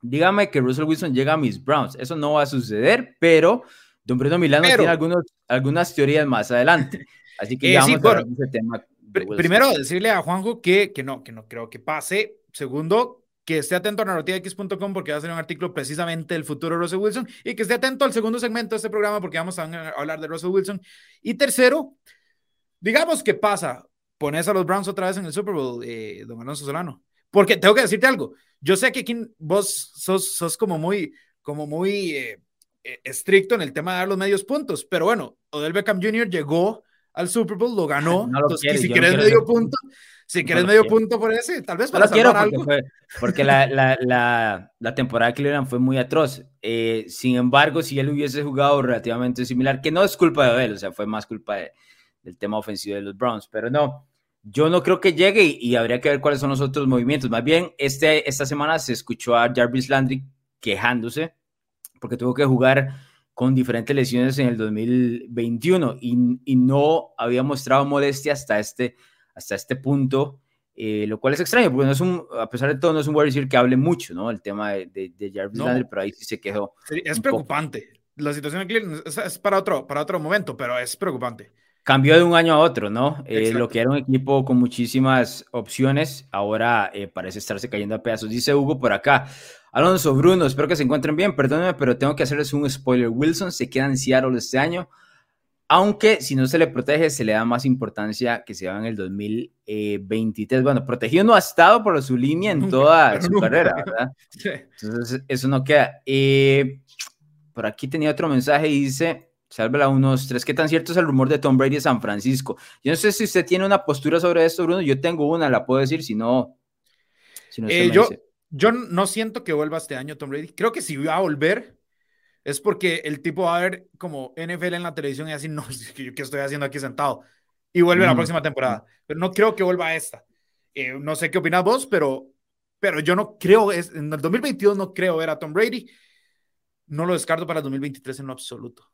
dígame 0.00 0.50
que 0.50 0.60
Russell 0.60 0.84
Wilson 0.84 1.14
llega 1.14 1.32
a 1.32 1.36
mis 1.36 1.62
Browns. 1.62 1.96
Eso 1.96 2.16
no 2.16 2.34
va 2.34 2.42
a 2.42 2.46
suceder, 2.46 3.16
pero 3.20 3.62
Don 4.04 4.18
Bruno 4.18 4.38
Milano 4.38 4.66
tiene 4.66 4.88
algunos, 4.88 5.24
algunas 5.48 5.94
teorías 5.94 6.26
más 6.26 6.50
adelante. 6.50 7.06
Así 7.38 7.56
que 7.56 7.70
eh, 7.70 7.72
ya 7.74 7.86
vamos 7.86 8.04
a 8.04 8.20
ese 8.20 8.50
tema. 8.50 8.84
primero, 9.36 9.70
decirle 9.72 10.10
a 10.10 10.22
Juanjo 10.22 10.60
que, 10.60 10.92
que, 10.92 11.02
no, 11.02 11.22
que 11.22 11.32
no 11.32 11.46
creo 11.46 11.70
que 11.70 11.78
pase. 11.78 12.40
Segundo, 12.52 13.21
que 13.44 13.58
esté 13.58 13.74
atento 13.74 14.02
a 14.02 14.04
narrativax.com 14.04 14.92
porque 14.92 15.12
va 15.12 15.18
a 15.18 15.20
ser 15.20 15.30
un 15.30 15.38
artículo 15.38 15.74
precisamente 15.74 16.34
del 16.34 16.44
futuro 16.44 16.76
de 16.76 16.82
Russell 16.82 16.98
Wilson 16.98 17.28
y 17.44 17.54
que 17.54 17.62
esté 17.62 17.74
atento 17.74 18.04
al 18.04 18.12
segundo 18.12 18.38
segmento 18.38 18.74
de 18.74 18.76
este 18.76 18.90
programa 18.90 19.20
porque 19.20 19.38
vamos 19.38 19.58
a 19.58 19.64
hablar 19.96 20.20
de 20.20 20.28
Russell 20.28 20.50
Wilson. 20.50 20.80
Y 21.22 21.34
tercero, 21.34 21.96
digamos 22.80 23.22
que 23.22 23.34
pasa, 23.34 23.86
pones 24.18 24.46
a 24.46 24.52
los 24.52 24.64
Browns 24.64 24.88
otra 24.88 25.08
vez 25.08 25.16
en 25.16 25.26
el 25.26 25.32
Super 25.32 25.54
Bowl, 25.54 25.82
eh, 25.84 26.24
don 26.26 26.40
Alonso 26.40 26.64
Solano. 26.64 27.02
Porque 27.30 27.56
tengo 27.56 27.74
que 27.74 27.80
decirte 27.80 28.06
algo. 28.06 28.34
Yo 28.60 28.76
sé 28.76 28.92
que 28.92 29.00
aquí 29.00 29.16
vos 29.38 29.90
sos, 29.94 30.36
sos 30.36 30.56
como 30.56 30.78
muy, 30.78 31.12
como 31.40 31.66
muy 31.66 32.12
eh, 32.12 32.40
eh, 32.84 33.00
estricto 33.02 33.54
en 33.56 33.62
el 33.62 33.72
tema 33.72 33.92
de 33.92 33.98
dar 33.98 34.08
los 34.08 34.18
medios 34.18 34.44
puntos, 34.44 34.84
pero 34.84 35.06
bueno, 35.06 35.36
Odell 35.50 35.72
Beckham 35.72 36.00
Jr. 36.00 36.28
llegó 36.28 36.84
al 37.12 37.28
Super 37.28 37.56
Bowl, 37.56 37.74
lo 37.74 37.86
ganó. 37.86 38.28
entonces, 38.32 38.80
si 38.80 38.88
quieres 38.88 39.16
medio 39.16 39.44
punto, 39.44 39.76
si 40.32 40.46
quieres 40.46 40.64
medio 40.64 40.84
punto 40.84 41.20
por 41.20 41.30
ese, 41.30 41.60
tal 41.60 41.76
vez 41.76 41.90
para 41.90 42.08
quiero 42.08 42.34
algo. 42.34 42.64
Porque, 43.20 43.44
la, 43.44 43.66
la, 43.66 43.98
la, 44.00 44.72
la, 44.78 44.94
temporada 44.94 45.30
de 45.30 45.34
Cleveland 45.34 45.68
fue 45.68 45.78
muy 45.78 45.98
atroz. 45.98 46.42
Eh, 46.62 47.04
sin 47.06 47.36
embargo, 47.36 47.82
si 47.82 47.98
él 47.98 48.08
hubiese 48.08 48.42
jugado 48.42 48.80
relativamente 48.80 49.44
similar, 49.44 49.82
que 49.82 49.90
no 49.90 50.02
es 50.02 50.16
culpa 50.16 50.46
de 50.46 50.52
Odell, 50.52 50.72
o 50.72 50.78
sea, 50.78 50.90
fue 50.90 51.04
más 51.04 51.26
culpa 51.26 51.56
del 52.22 52.38
tema 52.38 52.56
ofensivo 52.56 52.96
de 52.96 53.02
los 53.02 53.14
Browns, 53.14 53.46
pero 53.46 53.68
no. 53.68 54.08
Yo 54.42 54.70
no 54.70 54.82
creo 54.82 55.02
que 55.02 55.12
llegue 55.12 55.42
y, 55.60 55.76
habría 55.76 56.00
que 56.00 56.08
ver 56.08 56.22
cuáles 56.22 56.40
son 56.40 56.48
los 56.48 56.62
otros 56.62 56.86
movimientos. 56.86 57.28
Más 57.28 57.44
bien, 57.44 57.74
este, 57.76 58.26
esta 58.26 58.46
semana 58.46 58.78
se 58.78 58.94
escuchó 58.94 59.36
a 59.36 59.52
Jarvis 59.54 59.90
Landry 59.90 60.24
quejándose 60.60 61.34
porque 62.00 62.16
tuvo 62.16 62.32
que 62.32 62.46
jugar 62.46 62.88
con 63.34 63.54
diferentes 63.54 63.94
lesiones 63.94 64.38
en 64.38 64.48
el 64.48 64.56
2021 64.56 65.98
y, 66.00 66.40
y 66.46 66.56
no 66.56 67.10
había 67.18 67.42
mostrado 67.42 67.84
modestia 67.84 68.32
hasta 68.32 68.58
este, 68.58 68.96
hasta 69.34 69.54
este 69.54 69.76
punto, 69.76 70.40
eh, 70.74 71.06
lo 71.06 71.20
cual 71.20 71.34
es 71.34 71.40
extraño, 71.40 71.70
porque 71.70 71.86
no 71.86 71.92
es 71.92 72.00
un, 72.00 72.24
a 72.38 72.48
pesar 72.48 72.68
de 72.72 72.80
todo, 72.80 72.92
no 72.92 73.00
es 73.00 73.06
un 73.06 73.14
wide 73.14 73.48
que 73.48 73.56
hable 73.56 73.76
mucho, 73.76 74.14
¿no? 74.14 74.30
El 74.30 74.40
tema 74.40 74.72
de, 74.72 74.86
de, 74.86 75.32
Jarvis 75.32 75.58
Landry, 75.58 75.84
pero 75.88 76.02
ahí 76.02 76.12
sí 76.12 76.24
se 76.24 76.40
quedó. 76.40 76.74
Es 77.04 77.20
preocupante. 77.20 78.02
La 78.16 78.32
situación 78.32 78.62
aquí 78.62 78.76
es, 78.76 79.38
para, 79.38 79.58
otro, 79.58 79.86
para 79.86 80.02
otro 80.02 80.20
momento, 80.20 80.56
pero 80.56 80.78
es 80.78 80.96
preocupante. 80.96 81.52
Cambió 81.82 82.16
de 82.16 82.22
un 82.22 82.34
año 82.34 82.54
a 82.54 82.58
otro, 82.58 82.90
¿no? 82.90 83.24
Eh, 83.26 83.52
lo 83.52 83.68
que 83.68 83.80
era 83.80 83.90
un 83.90 83.96
equipo 83.96 84.44
con 84.44 84.56
muchísimas 84.56 85.44
opciones, 85.50 86.28
ahora 86.30 86.90
eh, 86.94 87.08
parece 87.08 87.40
estarse 87.40 87.68
cayendo 87.68 87.94
a 87.96 88.02
pedazos. 88.02 88.30
Dice 88.30 88.54
Hugo 88.54 88.78
por 88.78 88.92
acá. 88.92 89.26
Alonso, 89.72 90.14
Bruno, 90.14 90.46
espero 90.46 90.68
que 90.68 90.76
se 90.76 90.84
encuentren 90.84 91.16
bien. 91.16 91.34
Perdónenme, 91.34 91.74
pero 91.74 91.96
tengo 91.96 92.14
que 92.14 92.22
hacerles 92.22 92.52
un 92.52 92.68
spoiler. 92.70 93.08
Wilson 93.08 93.50
se 93.50 93.68
queda 93.68 93.86
en 93.86 93.96
Seattle 93.96 94.38
este 94.38 94.58
año, 94.58 94.88
aunque 95.72 96.20
si 96.20 96.36
no 96.36 96.46
se 96.46 96.58
le 96.58 96.66
protege, 96.66 97.08
se 97.08 97.24
le 97.24 97.32
da 97.32 97.46
más 97.46 97.64
importancia 97.64 98.44
que 98.44 98.52
se 98.52 98.68
va 98.68 98.76
en 98.76 98.84
el 98.84 98.94
2023. 98.94 100.62
Bueno, 100.62 100.84
protegido 100.84 101.24
no 101.24 101.34
ha 101.34 101.38
estado 101.38 101.82
por 101.82 102.02
su 102.02 102.14
línea 102.14 102.52
en 102.52 102.68
toda 102.68 103.18
su 103.22 103.30
carrera, 103.40 103.72
¿verdad? 103.74 104.12
Entonces, 104.82 105.24
eso 105.26 105.48
no 105.48 105.64
queda. 105.64 106.02
Eh, 106.04 106.82
por 107.54 107.64
aquí 107.64 107.88
tenía 107.88 108.10
otro 108.10 108.28
mensaje 108.28 108.68
y 108.68 108.84
dice 108.84 109.30
Sálvela 109.48 109.88
unos 109.88 110.28
tres. 110.28 110.44
¿Qué 110.44 110.52
tan 110.52 110.68
cierto 110.68 110.92
es 110.92 110.98
el 110.98 111.06
rumor 111.06 111.30
de 111.30 111.38
Tom 111.38 111.56
Brady 111.56 111.76
de 111.76 111.80
San 111.80 112.02
Francisco? 112.02 112.58
Yo 112.84 112.92
no 112.92 112.96
sé 112.96 113.10
si 113.10 113.24
usted 113.24 113.46
tiene 113.46 113.64
una 113.64 113.82
postura 113.82 114.20
sobre 114.20 114.44
esto, 114.44 114.64
Bruno. 114.64 114.82
Yo 114.82 115.00
tengo 115.00 115.26
una, 115.26 115.48
la 115.48 115.64
puedo 115.64 115.80
decir, 115.80 116.02
si 116.02 116.14
no. 116.14 116.58
Eh, 117.56 117.90
yo, 117.90 118.10
yo 118.50 118.72
no 118.72 119.06
siento 119.06 119.42
que 119.42 119.54
vuelva 119.54 119.78
este 119.78 119.96
año 119.96 120.18
Tom 120.18 120.28
Brady. 120.28 120.48
Creo 120.48 120.70
que 120.70 120.82
si 120.82 120.98
va 120.98 121.16
a 121.16 121.20
volver 121.20 121.78
es 122.44 122.60
porque 122.60 123.02
el 123.04 123.20
tipo 123.20 123.44
va 123.44 123.56
a 123.56 123.60
ver 123.60 123.88
como 123.98 124.32
NFL 124.36 124.74
en 124.74 124.82
la 124.82 124.94
televisión 124.94 125.28
y 125.28 125.32
así, 125.32 125.48
no, 125.48 125.64
¿qué 125.94 126.22
estoy 126.22 126.40
haciendo 126.40 126.66
aquí 126.66 126.78
sentado? 126.78 127.22
Y 127.72 127.80
vuelve 127.80 128.04
la 128.04 128.14
próxima 128.14 128.42
temporada. 128.42 128.84
Pero 129.06 129.18
no 129.18 129.30
creo 129.32 129.54
que 129.54 129.62
vuelva 129.62 129.88
a 129.88 129.96
esta. 129.96 130.24
Eh, 130.74 130.94
no 130.98 131.16
sé 131.16 131.30
qué 131.30 131.38
opinas 131.38 131.64
vos, 131.64 131.86
pero, 131.86 132.26
pero 132.78 133.00
yo 133.00 133.16
no 133.16 133.38
creo, 133.38 133.72
es, 133.72 133.90
en 133.94 134.12
el 134.12 134.20
2022 134.20 134.76
no 134.76 134.92
creo 134.92 135.16
ver 135.16 135.30
a 135.30 135.38
Tom 135.38 135.52
Brady. 135.52 135.88
No 136.88 137.06
lo 137.06 137.14
descarto 137.14 137.46
para 137.46 137.60
el 137.60 137.64
2023 137.64 138.20
en 138.20 138.26
lo 138.26 138.32
absoluto. 138.34 138.90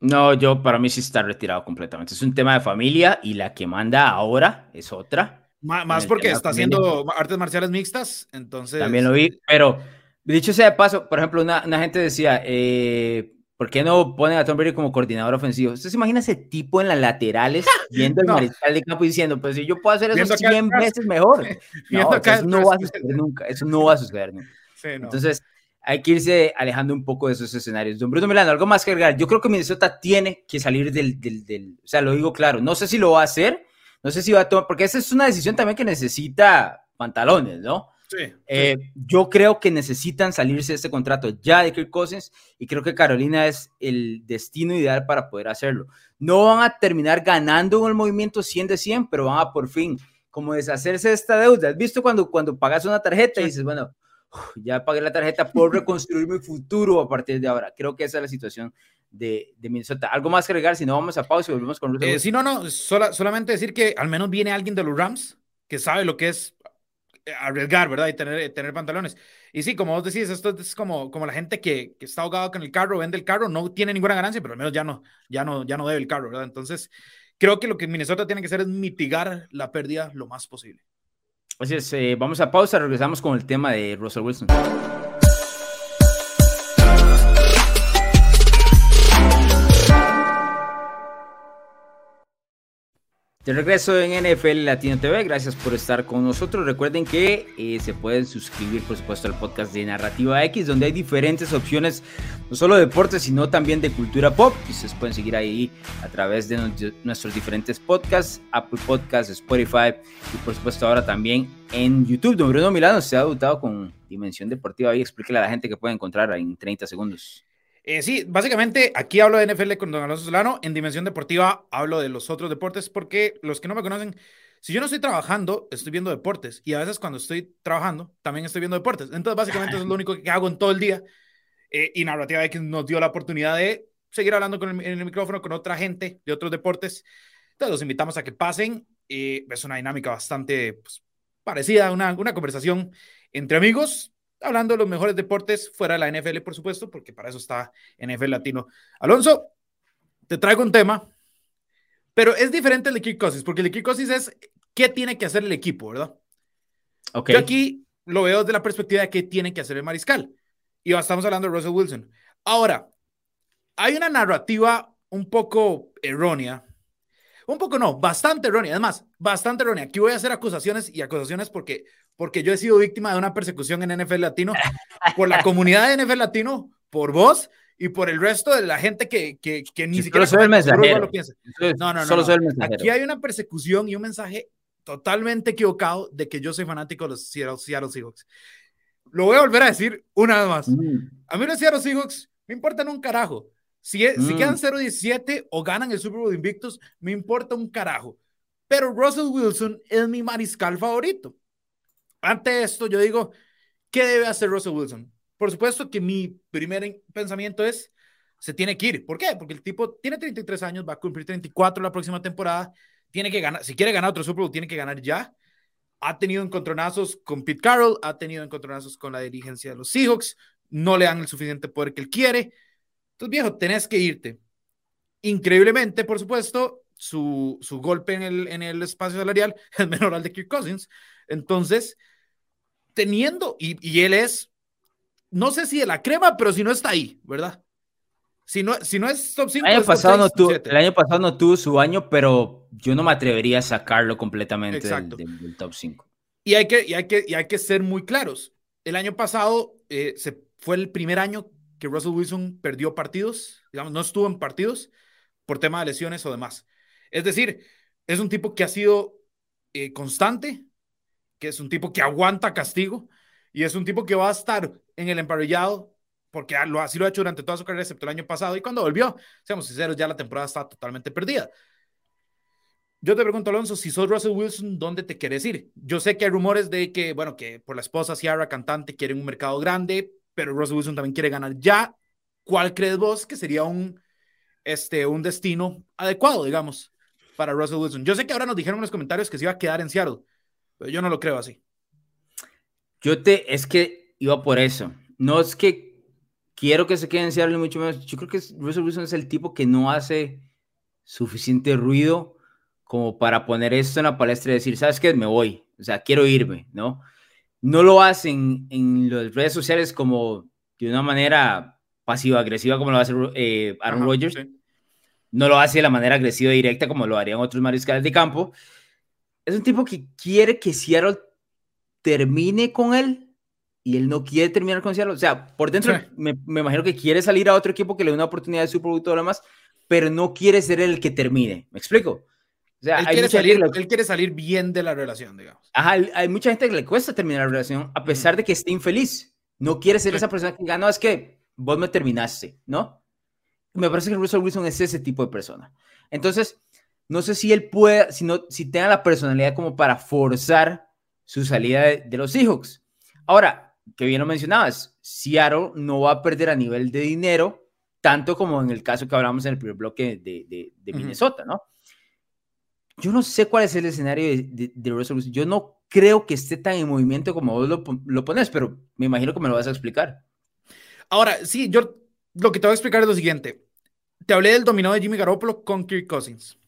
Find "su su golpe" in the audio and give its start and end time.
226.94-228.14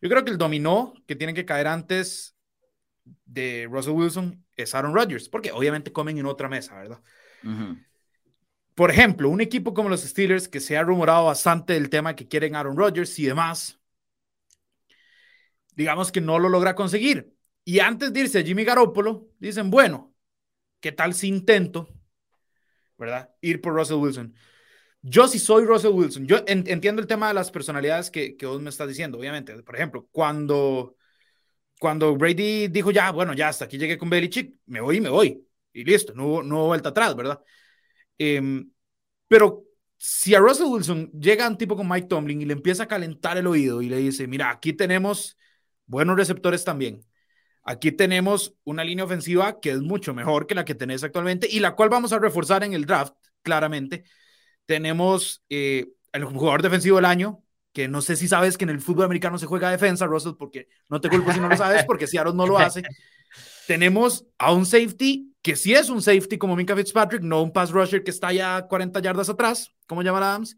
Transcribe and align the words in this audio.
Yo 0.00 0.08
creo 0.08 0.24
que 0.24 0.30
el 0.30 0.38
dominó 0.38 0.94
que 1.06 1.16
tiene 1.16 1.34
que 1.34 1.44
caer 1.44 1.66
antes 1.66 2.36
de 3.24 3.68
Russell 3.70 3.92
Wilson 3.94 4.44
es 4.56 4.74
Aaron 4.74 4.94
Rodgers, 4.94 5.28
porque 5.28 5.52
obviamente 5.52 5.92
comen 5.92 6.18
en 6.18 6.26
otra 6.26 6.48
mesa, 6.48 6.76
¿verdad? 6.76 7.00
Por 8.74 8.90
ejemplo, 8.90 9.28
un 9.28 9.40
equipo 9.40 9.72
como 9.72 9.88
los 9.88 10.02
Steelers, 10.02 10.48
que 10.48 10.60
se 10.60 10.76
ha 10.76 10.82
rumorado 10.82 11.26
bastante 11.26 11.72
del 11.72 11.88
tema 11.88 12.16
que 12.16 12.28
quieren 12.28 12.54
Aaron 12.54 12.76
Rodgers 12.76 13.18
y 13.18 13.26
demás, 13.26 13.80
digamos 15.74 16.10
que 16.10 16.20
no 16.20 16.38
lo 16.38 16.48
logra 16.48 16.74
conseguir. 16.74 17.34
Y 17.64 17.80
antes 17.80 18.12
de 18.12 18.20
irse 18.20 18.38
a 18.38 18.42
Jimmy 18.42 18.64
Garoppolo, 18.64 19.30
dicen, 19.38 19.70
bueno, 19.70 20.14
¿qué 20.80 20.92
tal 20.92 21.14
si 21.14 21.28
intento, 21.28 21.88
¿verdad? 22.98 23.34
Ir 23.40 23.60
por 23.60 23.74
Russell 23.74 23.96
Wilson. 23.96 24.34
Yo 25.08 25.28
sí 25.28 25.38
soy 25.38 25.64
Russell 25.64 25.92
Wilson. 25.92 26.26
Yo 26.26 26.38
en- 26.46 26.64
entiendo 26.66 27.00
el 27.00 27.06
tema 27.06 27.28
de 27.28 27.34
las 27.34 27.50
personalidades 27.50 28.10
que, 28.10 28.36
que 28.36 28.46
vos 28.46 28.60
me 28.60 28.70
estás 28.70 28.88
diciendo, 28.88 29.18
obviamente. 29.18 29.54
Por 29.62 29.76
ejemplo, 29.76 30.08
cuando, 30.10 30.96
cuando 31.80 32.16
Brady 32.16 32.68
dijo 32.68 32.90
ya, 32.92 33.12
bueno, 33.12 33.34
ya 33.34 33.48
hasta 33.48 33.66
aquí 33.66 33.78
llegué 33.78 33.98
con 33.98 34.10
Belichick, 34.10 34.56
me 34.66 34.80
voy 34.80 34.98
y 34.98 35.00
me 35.02 35.10
voy. 35.10 35.46
Y 35.72 35.84
listo, 35.84 36.14
no 36.14 36.26
hubo, 36.26 36.42
no 36.42 36.56
hubo 36.58 36.66
vuelta 36.68 36.90
atrás, 36.90 37.16
¿verdad? 37.16 37.40
Em, 38.18 38.70
pero 39.28 39.64
si 39.98 40.34
a 40.34 40.40
Russell 40.40 40.66
Wilson 40.68 41.10
llega 41.12 41.48
un 41.48 41.58
tipo 41.58 41.76
como 41.76 41.94
Mike 41.94 42.08
Tomlin 42.08 42.42
y 42.42 42.46
le 42.46 42.54
empieza 42.54 42.84
a 42.84 42.88
calentar 42.88 43.38
el 43.38 43.46
oído 43.48 43.82
y 43.82 43.88
le 43.90 43.98
dice, 43.98 44.26
mira, 44.28 44.50
aquí 44.50 44.72
tenemos 44.74 45.38
buenos 45.86 46.16
receptores 46.16 46.64
también. 46.64 47.02
Aquí 47.64 47.92
tenemos 47.92 48.54
una 48.64 48.84
línea 48.84 49.04
ofensiva 49.04 49.60
que 49.60 49.70
es 49.72 49.80
mucho 49.82 50.14
mejor 50.14 50.46
que 50.46 50.54
la 50.54 50.64
que 50.64 50.74
tenés 50.74 51.04
actualmente 51.04 51.48
y 51.50 51.60
la 51.60 51.74
cual 51.76 51.88
vamos 51.90 52.12
a 52.12 52.18
reforzar 52.20 52.64
en 52.64 52.74
el 52.74 52.86
draft, 52.86 53.14
claramente. 53.42 54.04
Tenemos, 54.66 55.42
eh, 55.48 55.92
el 56.12 56.24
jugador 56.24 56.62
defensivo 56.62 56.96
del 56.96 57.04
año, 57.04 57.42
que 57.72 57.88
no 57.88 58.00
sé 58.00 58.16
si 58.16 58.26
sabes 58.26 58.56
que 58.56 58.64
en 58.64 58.70
el 58.70 58.80
fútbol 58.80 59.04
americano 59.04 59.38
se 59.38 59.46
juega 59.46 59.70
defensa, 59.70 60.06
Russell, 60.06 60.32
porque 60.38 60.68
no 60.88 61.00
te 61.00 61.08
culpo 61.08 61.32
si 61.32 61.40
no 61.40 61.48
lo 61.48 61.56
sabes, 61.56 61.84
porque 61.84 62.06
Seattle 62.06 62.34
no 62.34 62.46
lo 62.46 62.58
hace. 62.58 62.82
Tenemos 63.66 64.26
a 64.38 64.52
un 64.52 64.64
safety 64.64 65.34
que 65.42 65.56
sí 65.56 65.74
es 65.74 65.90
un 65.90 66.02
safety 66.02 66.38
como 66.38 66.56
Minka 66.56 66.74
Fitzpatrick, 66.74 67.22
no 67.22 67.42
un 67.42 67.52
pass 67.52 67.70
rusher 67.70 68.02
que 68.02 68.10
está 68.10 68.32
ya 68.32 68.66
40 68.66 69.00
yardas 69.00 69.28
atrás, 69.28 69.72
como 69.86 70.02
llama 70.02 70.18
Adams. 70.18 70.56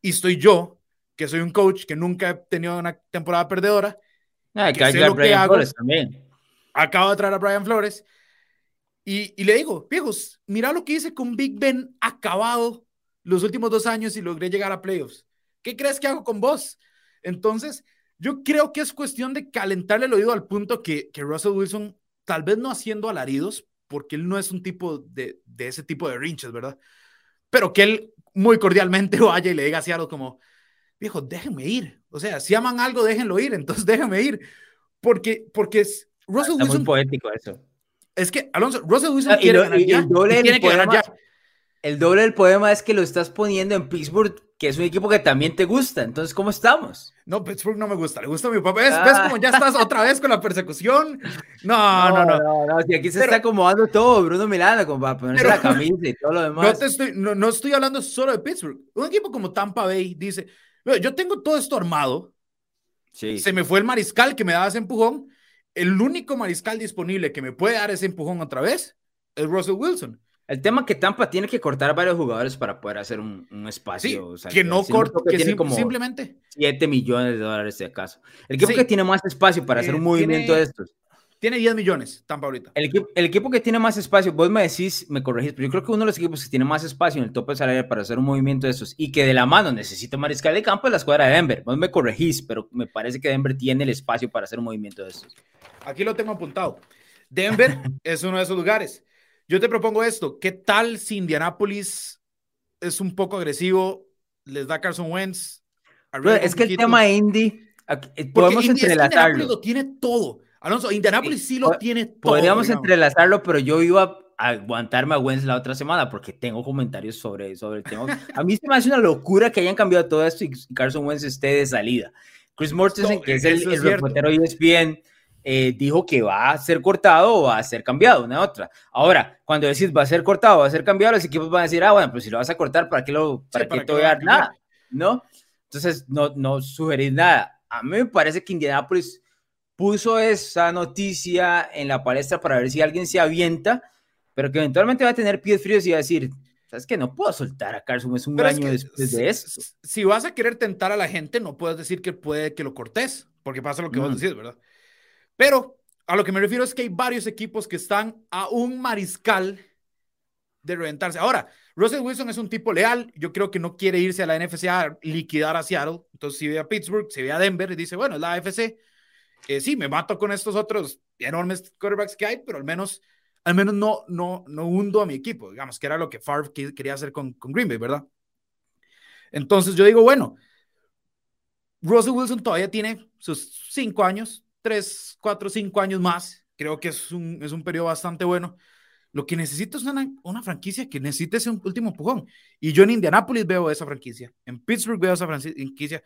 Y 0.00 0.10
estoy 0.10 0.36
yo, 0.36 0.80
que 1.16 1.26
soy 1.26 1.40
un 1.40 1.50
coach 1.50 1.84
que 1.86 1.96
nunca 1.96 2.30
he 2.30 2.34
tenido 2.34 2.78
una 2.78 2.98
temporada 3.10 3.48
perdedora. 3.48 3.98
Ah, 4.54 4.72
que, 4.72 4.92
sé 4.92 5.00
lo 5.00 5.16
que 5.16 5.34
hago. 5.34 5.54
Flores 5.54 5.74
también. 5.74 6.24
Acabo 6.72 7.10
de 7.10 7.16
traer 7.16 7.34
a 7.34 7.38
Brian 7.38 7.64
Flores. 7.64 8.04
Y, 9.04 9.34
y, 9.36 9.44
le 9.44 9.54
digo, 9.54 9.86
viejos, 9.90 10.40
mira 10.46 10.72
lo 10.72 10.84
que 10.84 10.94
hice 10.94 11.12
con 11.12 11.34
Big 11.34 11.58
Ben 11.58 11.96
acabado 12.00 12.86
los 13.28 13.42
últimos 13.42 13.70
dos 13.70 13.86
años 13.86 14.16
y 14.16 14.22
logré 14.22 14.48
llegar 14.48 14.72
a 14.72 14.80
playoffs. 14.80 15.26
¿Qué 15.60 15.76
crees 15.76 16.00
que 16.00 16.06
hago 16.06 16.24
con 16.24 16.40
vos? 16.40 16.78
Entonces, 17.22 17.84
yo 18.16 18.42
creo 18.42 18.72
que 18.72 18.80
es 18.80 18.94
cuestión 18.94 19.34
de 19.34 19.50
calentarle 19.50 20.06
el 20.06 20.14
oído 20.14 20.32
al 20.32 20.46
punto 20.46 20.82
que, 20.82 21.10
que 21.10 21.22
Russell 21.22 21.52
Wilson, 21.52 21.98
tal 22.24 22.42
vez 22.42 22.56
no 22.56 22.70
haciendo 22.70 23.10
alaridos, 23.10 23.66
porque 23.86 24.16
él 24.16 24.26
no 24.28 24.38
es 24.38 24.50
un 24.50 24.62
tipo 24.62 24.96
de, 24.98 25.42
de 25.44 25.68
ese 25.68 25.82
tipo 25.82 26.08
de 26.08 26.16
rinches, 26.16 26.52
¿verdad? 26.52 26.78
Pero 27.50 27.74
que 27.74 27.82
él 27.82 28.14
muy 28.32 28.58
cordialmente 28.58 29.20
vaya 29.20 29.50
y 29.50 29.54
le 29.54 29.64
diga 29.64 29.78
a 29.78 29.82
Seattle 29.82 30.08
como, 30.08 30.40
viejo, 30.98 31.20
déjenme 31.20 31.66
ir. 31.66 32.02
O 32.08 32.18
sea, 32.18 32.40
si 32.40 32.54
aman 32.54 32.80
algo, 32.80 33.04
déjenlo 33.04 33.38
ir, 33.38 33.52
entonces 33.52 33.84
déjenme 33.84 34.22
ir. 34.22 34.40
Porque, 35.02 35.44
porque 35.52 35.80
es, 35.80 36.08
Russell 36.26 36.52
Está 36.52 36.64
Wilson... 36.64 36.78
muy 36.78 36.86
poético 36.86 37.30
eso. 37.30 37.60
Es 38.16 38.30
que, 38.30 38.48
Alonso, 38.54 38.80
Russell 38.88 39.10
Wilson 39.10 39.32
ah, 39.32 39.38
quiere 39.38 39.58
ganar 39.58 39.78
ya, 39.80 40.08
tiene 40.42 40.60
que 40.60 40.66
ganar 40.66 40.90
ya. 40.90 41.02
El 41.88 41.98
doble 41.98 42.20
del 42.20 42.34
poema 42.34 42.70
es 42.70 42.82
que 42.82 42.92
lo 42.92 43.00
estás 43.00 43.30
poniendo 43.30 43.74
en 43.74 43.88
Pittsburgh, 43.88 44.34
que 44.58 44.68
es 44.68 44.76
un 44.76 44.84
equipo 44.84 45.08
que 45.08 45.20
también 45.20 45.56
te 45.56 45.64
gusta. 45.64 46.02
Entonces, 46.02 46.34
¿cómo 46.34 46.50
estamos? 46.50 47.14
No, 47.24 47.42
Pittsburgh 47.42 47.78
no 47.78 47.88
me 47.88 47.94
gusta, 47.94 48.20
le 48.20 48.26
gusta 48.26 48.48
a 48.48 48.50
mi 48.50 48.60
papá. 48.60 48.82
¿Ves, 48.82 48.94
¿Ves 49.02 49.18
cómo 49.20 49.38
ya 49.38 49.48
estás 49.48 49.74
otra 49.74 50.02
vez 50.02 50.20
con 50.20 50.28
la 50.28 50.38
persecución? 50.38 51.18
No, 51.64 52.10
no, 52.10 52.26
no. 52.26 52.38
no, 52.38 52.66
no, 52.66 52.82
Si 52.82 52.94
aquí 52.94 53.10
se 53.10 53.20
está 53.20 53.36
acomodando 53.36 53.86
todo, 53.86 54.22
Bruno 54.22 54.46
Milano, 54.46 54.84
como 54.86 55.00
para 55.00 55.16
ponerse 55.16 55.46
la 55.46 55.62
camisa 55.62 55.96
y 56.02 56.12
todo 56.12 56.32
lo 56.32 56.42
demás. 56.42 56.66
No, 56.66 56.78
te 56.78 56.84
estoy, 56.84 57.12
no, 57.14 57.34
no 57.34 57.48
estoy 57.48 57.72
hablando 57.72 58.02
solo 58.02 58.32
de 58.32 58.40
Pittsburgh. 58.40 58.78
Un 58.92 59.06
equipo 59.06 59.32
como 59.32 59.54
Tampa 59.54 59.86
Bay 59.86 60.14
dice: 60.14 60.46
Yo 61.00 61.14
tengo 61.14 61.40
todo 61.40 61.56
esto 61.56 61.74
armado. 61.74 62.34
Sí. 63.12 63.38
Se 63.38 63.54
me 63.54 63.64
fue 63.64 63.78
el 63.78 63.86
mariscal 63.86 64.36
que 64.36 64.44
me 64.44 64.52
daba 64.52 64.66
ese 64.66 64.76
empujón. 64.76 65.28
El 65.74 65.98
único 65.98 66.36
mariscal 66.36 66.78
disponible 66.78 67.32
que 67.32 67.40
me 67.40 67.52
puede 67.52 67.76
dar 67.76 67.90
ese 67.90 68.04
empujón 68.04 68.42
otra 68.42 68.60
vez 68.60 68.94
es 69.34 69.46
Russell 69.46 69.76
Wilson. 69.78 70.20
El 70.48 70.62
tema 70.62 70.86
que 70.86 70.94
Tampa 70.94 71.28
tiene 71.28 71.46
que 71.46 71.60
cortar 71.60 71.94
varios 71.94 72.16
jugadores 72.16 72.56
para 72.56 72.80
poder 72.80 72.96
hacer 72.96 73.20
un, 73.20 73.46
espacio. 73.68 74.34
que 74.50 74.64
no 74.64 74.82
corte, 74.82 75.18
que, 75.28 75.36
tiene 75.36 75.54
como 75.54 75.74
simplemente 75.74 76.38
7 76.56 76.88
millones 76.88 77.34
de 77.34 77.40
dólares 77.40 77.76
de 77.76 77.84
acaso. 77.84 78.20
El 78.48 78.56
equipo 78.56 78.74
que 78.74 78.86
tiene 78.86 79.04
más 79.04 79.20
espacio 79.26 79.66
para 79.66 79.80
hacer 79.80 79.94
un 79.94 80.00
eh, 80.00 80.04
movimiento 80.04 80.54
de 80.54 80.62
estos. 80.62 80.94
Tiene 81.38 81.58
10 81.58 81.74
millones, 81.74 82.24
Tampa 82.26 82.46
ahorita. 82.46 82.72
El 82.74 82.86
equipo, 82.86 83.08
el 83.14 83.26
equipo 83.26 83.50
que 83.50 83.60
tiene 83.60 83.78
más 83.78 83.98
espacio, 83.98 84.32
vos 84.32 84.48
me 84.48 84.62
decís, 84.62 85.06
me 85.10 85.22
corregís, 85.22 85.52
pero 85.52 85.66
yo 85.66 85.70
creo 85.70 85.82
que 85.84 85.92
uno 85.92 86.00
de 86.00 86.06
los 86.06 86.16
equipos 86.16 86.42
que 86.42 86.50
tiene 86.50 86.64
más 86.64 86.82
espacio 86.82 87.20
en 87.20 87.28
el 87.28 87.32
tope 87.32 87.54
salarial 87.54 87.86
para 87.86 88.00
hacer 88.00 88.18
un 88.18 88.24
movimiento 88.24 88.66
de 88.66 88.72
estos 88.72 88.94
y 88.96 89.12
que 89.12 89.26
de 89.26 89.34
la 89.34 89.44
mano 89.44 89.70
necesita 89.70 90.16
mariscal 90.16 90.54
de 90.54 90.62
campo 90.62 90.86
es 90.86 90.92
la 90.92 90.96
escuadra 90.96 91.26
de 91.26 91.34
Denver. 91.34 91.62
Vos 91.64 91.76
me 91.76 91.90
corregís, 91.90 92.40
pero 92.40 92.68
me 92.72 92.86
parece 92.86 93.20
que 93.20 93.28
Denver 93.28 93.56
tiene 93.56 93.84
el 93.84 93.90
espacio 93.90 94.30
para 94.30 94.44
hacer 94.44 94.58
un 94.58 94.64
movimiento 94.64 95.04
de 95.04 95.10
estos. 95.10 95.36
Aquí 95.84 96.04
lo 96.04 96.14
tengo 96.14 96.32
apuntado. 96.32 96.80
Denver 97.28 97.78
es 98.02 98.22
uno 98.24 98.38
de 98.38 98.44
esos 98.44 98.56
lugares. 98.56 99.04
Yo 99.48 99.58
te 99.60 99.68
propongo 99.68 100.04
esto. 100.04 100.38
¿Qué 100.38 100.52
tal 100.52 100.98
si 100.98 101.16
Indianapolis 101.16 102.20
es 102.80 103.00
un 103.00 103.14
poco 103.14 103.38
agresivo? 103.38 104.06
Les 104.44 104.66
da 104.66 104.80
Carson 104.80 105.10
Wentz. 105.10 105.62
es 106.42 106.54
que 106.54 106.64
el 106.64 106.76
tema 106.76 107.08
Indy, 107.08 107.66
eh, 108.14 108.26
podemos 108.26 108.68
entrelazarlo. 108.68 109.46
lo 109.46 109.60
tiene 109.60 109.84
todo. 109.84 110.40
Alonso, 110.60 110.92
Indianapolis 110.92 111.46
sí, 111.46 111.58
lo 111.58 111.70
tiene 111.78 112.04
todo. 112.04 112.34
Podríamos 112.34 112.68
entrelazarlo, 112.68 113.42
pero 113.42 113.58
yo 113.58 113.82
iba 113.82 114.18
a 114.36 114.48
aguantarme 114.50 115.14
a 115.14 115.18
Wentz 115.18 115.44
la 115.44 115.56
otra 115.56 115.74
semana 115.74 116.10
porque 116.10 116.34
tengo 116.34 116.62
comentarios 116.62 117.16
sobre, 117.16 117.56
sobre 117.56 117.78
el 117.78 117.84
tema. 117.84 118.20
A 118.34 118.44
mí 118.44 118.56
se 118.56 118.68
me 118.68 118.76
hace 118.76 118.88
una 118.88 118.98
locura 118.98 119.50
que 119.50 119.60
hayan 119.60 119.74
cambiado 119.74 120.06
todo 120.06 120.26
esto 120.26 120.44
y 120.44 120.50
Carson 120.74 121.06
Wentz 121.06 121.24
esté 121.24 121.54
de 121.54 121.66
salida. 121.66 122.12
Chris 122.54 122.72
Mortensen, 122.74 123.22
que 123.22 123.36
es 123.36 123.44
el, 123.44 123.62
el 123.72 123.82
reportero 123.82 124.28
ESPN, 124.28 125.00
eh, 125.50 125.72
dijo 125.72 126.04
que 126.04 126.20
va 126.20 126.50
a 126.50 126.58
ser 126.58 126.82
cortado 126.82 127.36
o 127.36 127.42
va 127.44 127.56
a 127.56 127.62
ser 127.62 127.82
cambiado, 127.82 128.24
una 128.24 128.42
otra. 128.42 128.68
Ahora, 128.92 129.40
cuando 129.46 129.66
decís 129.66 129.90
va 129.96 130.02
a 130.02 130.06
ser 130.06 130.22
cortado 130.22 130.58
o 130.58 130.60
va 130.60 130.66
a 130.66 130.70
ser 130.70 130.84
cambiado, 130.84 131.14
los 131.14 131.24
equipos 131.24 131.48
van 131.48 131.60
a 131.60 131.62
decir, 131.62 131.82
ah, 131.82 131.92
bueno, 131.92 132.12
pues 132.12 132.24
si 132.24 132.28
lo 132.28 132.36
vas 132.36 132.50
a 132.50 132.54
cortar, 132.54 132.86
¿para 132.90 133.02
qué, 133.02 133.12
lo, 133.12 133.46
para 133.50 133.66
qué 133.66 133.80
te 133.80 133.90
voy 133.90 134.02
a 134.02 134.08
dar 134.08 134.22
nada? 134.22 134.54
¿No? 134.90 135.22
Entonces, 135.64 136.04
no, 136.06 136.34
no 136.36 136.60
sugerís 136.60 137.14
nada. 137.14 137.62
A 137.70 137.82
mí 137.82 137.92
me 137.92 138.04
parece 138.04 138.44
que 138.44 138.52
Indianapolis 138.52 139.22
puso 139.74 140.18
esa 140.18 140.70
noticia 140.70 141.70
en 141.72 141.88
la 141.88 142.04
palestra 142.04 142.38
para 142.38 142.58
ver 142.58 142.70
si 142.70 142.82
alguien 142.82 143.06
se 143.06 143.18
avienta, 143.18 143.82
pero 144.34 144.52
que 144.52 144.58
eventualmente 144.58 145.04
va 145.04 145.10
a 145.10 145.14
tener 145.14 145.40
pies 145.40 145.62
fríos 145.62 145.86
y 145.86 145.92
va 145.92 145.96
a 145.96 146.04
decir, 146.04 146.28
¿sabes 146.66 146.86
que 146.86 146.98
No 146.98 147.14
puedo 147.14 147.32
soltar 147.32 147.74
a 147.74 147.82
Carson, 147.82 148.14
es 148.14 148.26
un 148.26 148.38
año 148.38 148.70
después 148.70 149.12
de 149.12 149.30
eso. 149.30 149.62
Si 149.82 150.04
vas 150.04 150.26
a 150.26 150.34
querer 150.34 150.56
tentar 150.56 150.92
a 150.92 150.96
la 150.98 151.08
gente, 151.08 151.40
no 151.40 151.56
puedes 151.56 151.78
decir 151.78 152.02
que 152.02 152.12
puede 152.12 152.52
que 152.52 152.64
lo 152.64 152.74
cortes, 152.74 153.28
porque 153.42 153.62
pasa 153.62 153.80
lo 153.80 153.90
que 153.90 153.98
vos 153.98 154.20
decís, 154.20 154.36
¿verdad? 154.36 154.58
Pero 155.38 155.78
a 156.08 156.16
lo 156.16 156.24
que 156.24 156.32
me 156.32 156.40
refiero 156.40 156.64
es 156.64 156.74
que 156.74 156.82
hay 156.82 156.88
varios 156.88 157.28
equipos 157.28 157.68
que 157.68 157.76
están 157.76 158.26
a 158.28 158.48
un 158.48 158.82
mariscal 158.82 159.64
de 160.62 160.74
reventarse. 160.74 161.20
Ahora, 161.20 161.48
Russell 161.76 162.00
Wilson 162.00 162.28
es 162.28 162.38
un 162.38 162.48
tipo 162.48 162.72
leal. 162.72 163.12
Yo 163.14 163.32
creo 163.32 163.48
que 163.52 163.60
no 163.60 163.76
quiere 163.76 164.00
irse 164.00 164.24
a 164.24 164.26
la 164.26 164.36
NFC 164.36 164.64
a 164.68 164.98
liquidar 165.00 165.56
a 165.56 165.62
Seattle. 165.62 166.00
Entonces, 166.12 166.40
si 166.40 166.48
ve 166.48 166.58
a 166.58 166.68
Pittsburgh, 166.68 167.06
si 167.08 167.22
ve 167.22 167.30
a 167.30 167.38
Denver 167.38 167.70
y 167.70 167.76
dice, 167.76 167.94
bueno, 167.94 168.16
es 168.16 168.20
la 168.20 168.32
AFC. 168.32 168.78
Eh, 169.46 169.60
sí, 169.60 169.76
me 169.76 169.88
mato 169.88 170.18
con 170.18 170.32
estos 170.32 170.56
otros 170.56 171.00
enormes 171.20 171.72
quarterbacks 171.78 172.16
que 172.16 172.26
hay, 172.26 172.42
pero 172.44 172.58
al 172.58 172.64
menos, 172.64 173.00
al 173.44 173.54
menos 173.54 173.74
no, 173.74 174.04
no, 174.08 174.44
no 174.48 174.66
hundo 174.66 175.00
a 175.00 175.06
mi 175.06 175.14
equipo, 175.14 175.52
digamos, 175.52 175.78
que 175.78 175.86
era 175.86 175.98
lo 175.98 176.10
que 176.10 176.18
Favre 176.18 176.52
quería 176.52 176.94
hacer 176.94 177.12
con, 177.12 177.32
con 177.34 177.52
Green 177.52 177.68
Bay, 177.68 177.78
¿verdad? 177.78 178.04
Entonces 179.30 179.76
yo 179.76 179.84
digo, 179.84 180.02
bueno, 180.02 180.36
Russell 181.80 182.12
Wilson 182.12 182.42
todavía 182.42 182.70
tiene 182.70 183.08
sus 183.18 183.68
cinco 183.70 184.04
años, 184.04 184.44
tres, 184.62 185.16
cuatro, 185.20 185.48
cinco 185.48 185.80
años 185.80 186.00
más. 186.00 186.44
Creo 186.56 186.80
que 186.80 186.88
es 186.88 187.12
un, 187.12 187.38
es 187.42 187.52
un 187.52 187.62
periodo 187.62 187.86
bastante 187.86 188.24
bueno. 188.24 188.56
Lo 189.12 189.26
que 189.26 189.36
necesito 189.36 189.78
es 189.78 189.84
una, 189.84 190.10
una 190.22 190.42
franquicia 190.42 190.88
que 190.88 191.00
necesite 191.00 191.38
ese 191.38 191.50
último 191.50 191.90
empujón. 191.90 192.26
Y 192.60 192.72
yo 192.72 192.82
en 192.82 192.90
Indianapolis 192.90 193.46
veo 193.46 193.70
esa 193.70 193.86
franquicia, 193.86 194.32
en 194.44 194.60
Pittsburgh 194.60 195.00
veo 195.00 195.14
esa 195.14 195.26
franquicia. 195.26 196.02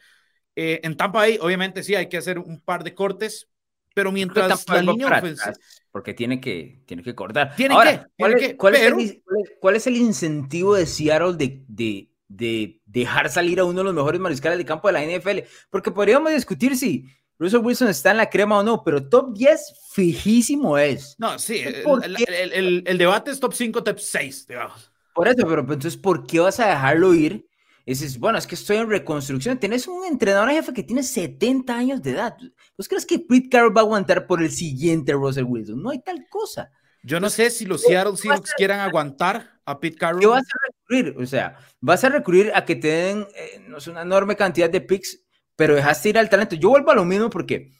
Eh, 0.55 0.81
en 0.83 0.97
Tampa 0.97 1.21
Bay, 1.21 1.39
obviamente, 1.41 1.83
sí 1.83 1.95
hay 1.95 2.09
que 2.09 2.19
hacer 2.19 2.39
un 2.39 2.61
par 2.61 2.85
de 2.85 2.95
cortes, 2.95 3.49
pero 3.95 4.13
mientras 4.13 4.67
la 4.69 4.83
línea 4.83 5.09
ofensiva. 5.19 5.53
Porque 5.91 6.15
tiene 6.15 6.41
que, 6.41 6.83
tiene 6.87 7.03
que 7.03 7.15
cortar. 7.15 7.55
¿Tiene 7.57 7.75
que, 7.75 7.81
¿cuál, 8.17 8.33
es, 8.35 8.55
cuál, 8.57 8.75
es 8.75 8.83
el, 8.83 9.23
¿cuál, 9.61 9.77
es, 9.77 9.87
el, 9.87 9.97
incentivo 9.97 10.75
de 10.75 10.87
Seattle 10.87 11.35
de, 11.35 11.65
de, 11.69 12.11
de, 12.29 12.81
dejar 12.87 13.29
salir 13.31 13.61
a 13.61 13.65
uno 13.65 13.79
de 13.79 13.85
los 13.85 13.95
mejores 13.95 14.21
mariscales 14.21 14.59
de 14.59 14.65
campo 14.65 14.89
de 14.89 14.93
la 14.93 15.05
NFL? 15.05 15.41
Porque 15.71 15.91
podríamos 15.91 16.33
discutir 16.33 16.77
si 16.77 17.07
Russell 17.43 17.59
Wilson 17.59 17.88
está 17.88 18.12
en 18.12 18.18
la 18.18 18.30
crema 18.30 18.59
o 18.59 18.62
no, 18.62 18.84
pero 18.84 19.09
top 19.09 19.34
10 19.34 19.74
fijísimo 19.90 20.78
es. 20.78 21.16
No, 21.18 21.40
sí, 21.40 21.59
el, 21.59 22.84
el, 22.86 22.99
debate 22.99 23.32
es 23.32 23.40
top 23.40 23.53
5, 23.53 23.82
top 23.82 23.99
6, 23.99 24.47
digamos. 24.47 24.93
Por 25.12 25.26
eso, 25.26 25.45
pero 25.49 25.61
entonces, 25.62 25.97
¿por 25.97 26.24
qué 26.24 26.38
vas 26.38 26.61
a 26.61 26.68
dejarlo 26.68 27.12
ir? 27.14 27.45
dices, 27.84 28.16
bueno, 28.16 28.38
es 28.38 28.47
que 28.47 28.55
estoy 28.55 28.76
en 28.76 28.88
reconstrucción. 28.88 29.59
Tienes 29.59 29.88
un 29.88 30.05
entrenador 30.05 30.51
jefe 30.51 30.72
que 30.72 30.84
tiene 30.84 31.03
70 31.03 31.76
años 31.76 32.01
de 32.01 32.12
edad. 32.12 32.36
¿Vos 32.78 32.86
crees 32.86 33.05
que 33.05 33.18
Pete 33.18 33.49
Carroll 33.49 33.76
va 33.76 33.80
a 33.80 33.84
aguantar 33.84 34.28
por 34.28 34.40
el 34.40 34.53
siguiente 34.53 35.12
Russell 35.12 35.45
Wilson? 35.45 35.82
No 35.82 35.90
hay 35.90 35.99
tal 36.01 36.24
cosa. 36.30 36.70
Yo 37.03 37.18
no 37.18 37.28
sé 37.28 37.51
si 37.51 37.66
los 37.66 37.82
Seattle 37.82 38.16
Seahawks 38.16 38.55
quieran 38.57 38.78
aguantar 38.78 39.61
a 39.64 39.80
Pete 39.80 39.97
Carroll. 39.97 40.20
¿Qué 40.20 40.26
vas 40.28 40.45
a 40.45 40.66
recurrir? 40.68 41.20
O 41.20 41.26
sea, 41.26 41.59
vas 41.80 42.05
a 42.05 42.09
recurrir 42.09 42.53
a 42.55 42.64
que 42.64 42.76
te 42.76 42.86
den 42.86 43.26
eh, 43.34 43.64
no 43.66 43.80
sé, 43.80 43.90
una 43.90 44.03
enorme 44.03 44.36
cantidad 44.36 44.70
de 44.70 44.80
picks 44.80 45.22
pero 45.63 45.77
dejaste 45.77 46.09
ir 46.09 46.19
al 46.19 46.29
talento. 46.29 46.57
Yo 46.57 46.71
vuelvo 46.71 46.91
a 46.91 46.97
lo 46.97 47.05
mismo 47.05 47.31
porque. 47.31 47.71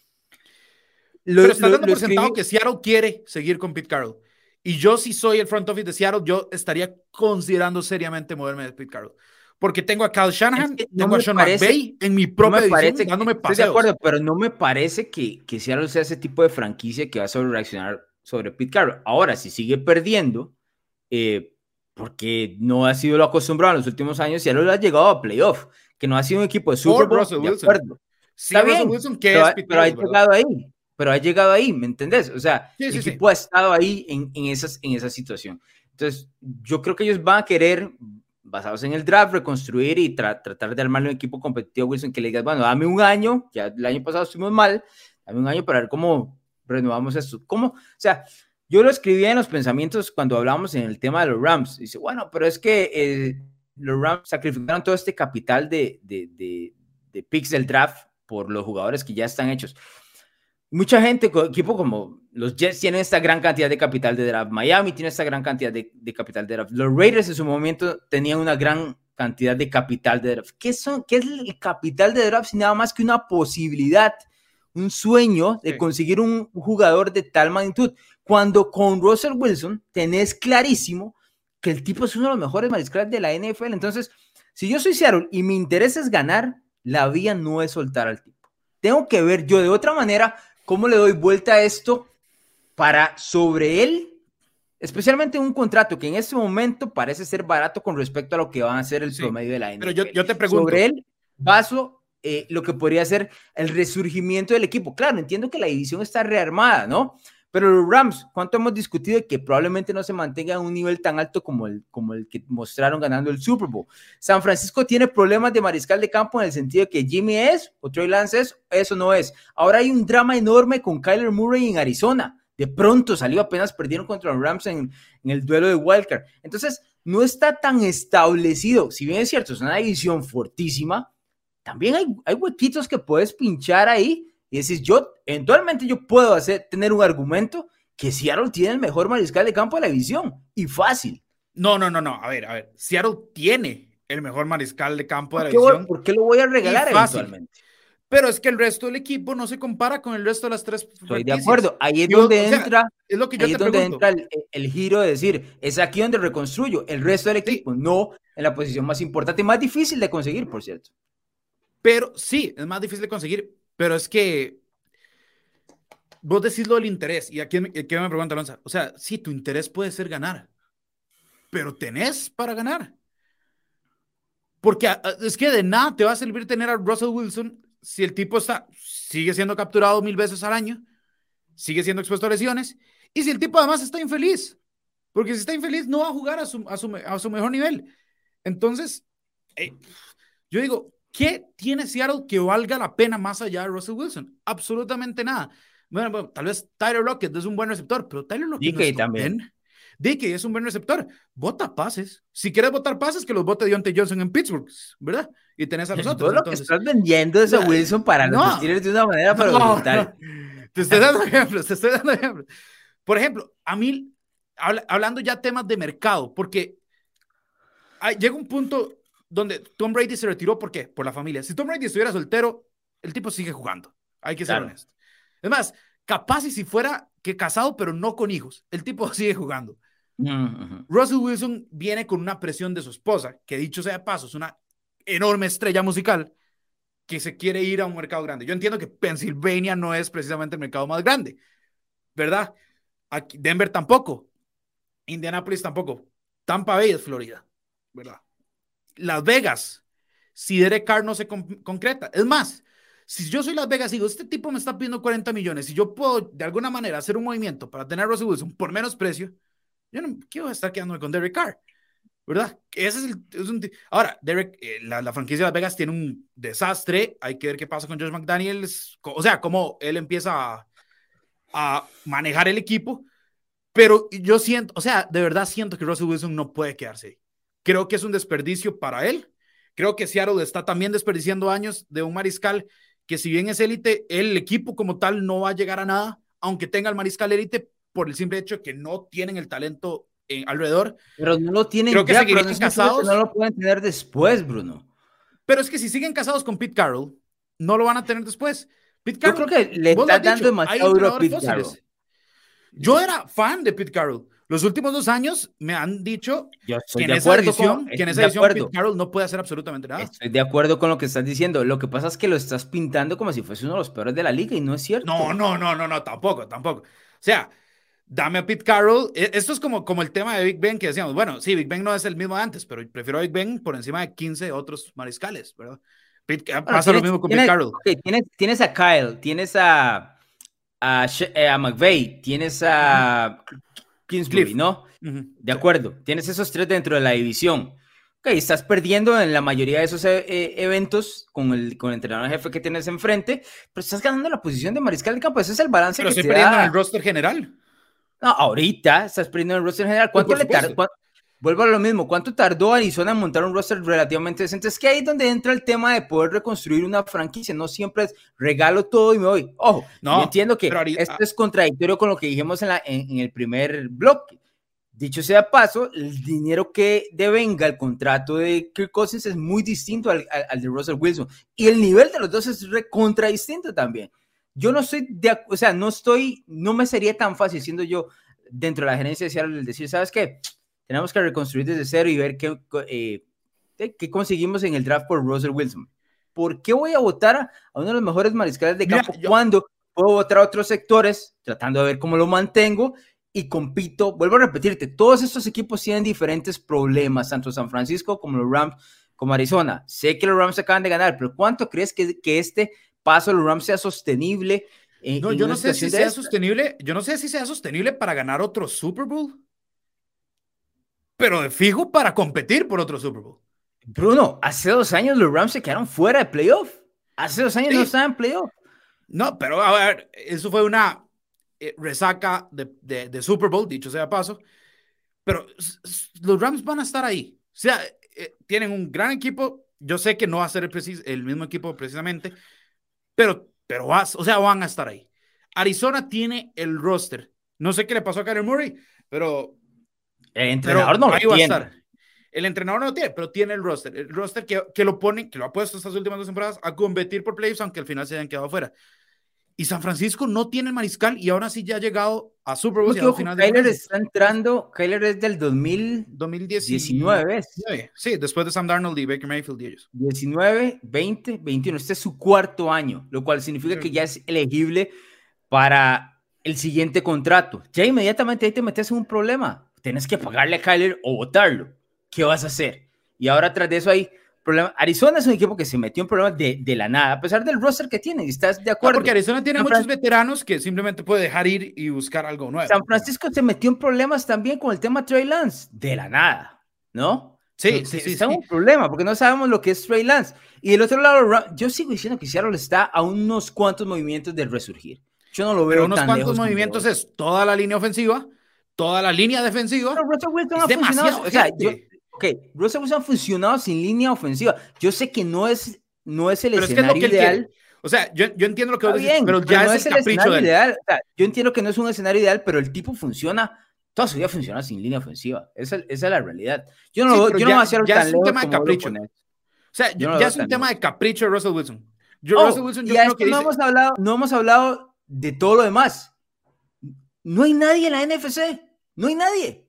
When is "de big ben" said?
320.37-320.79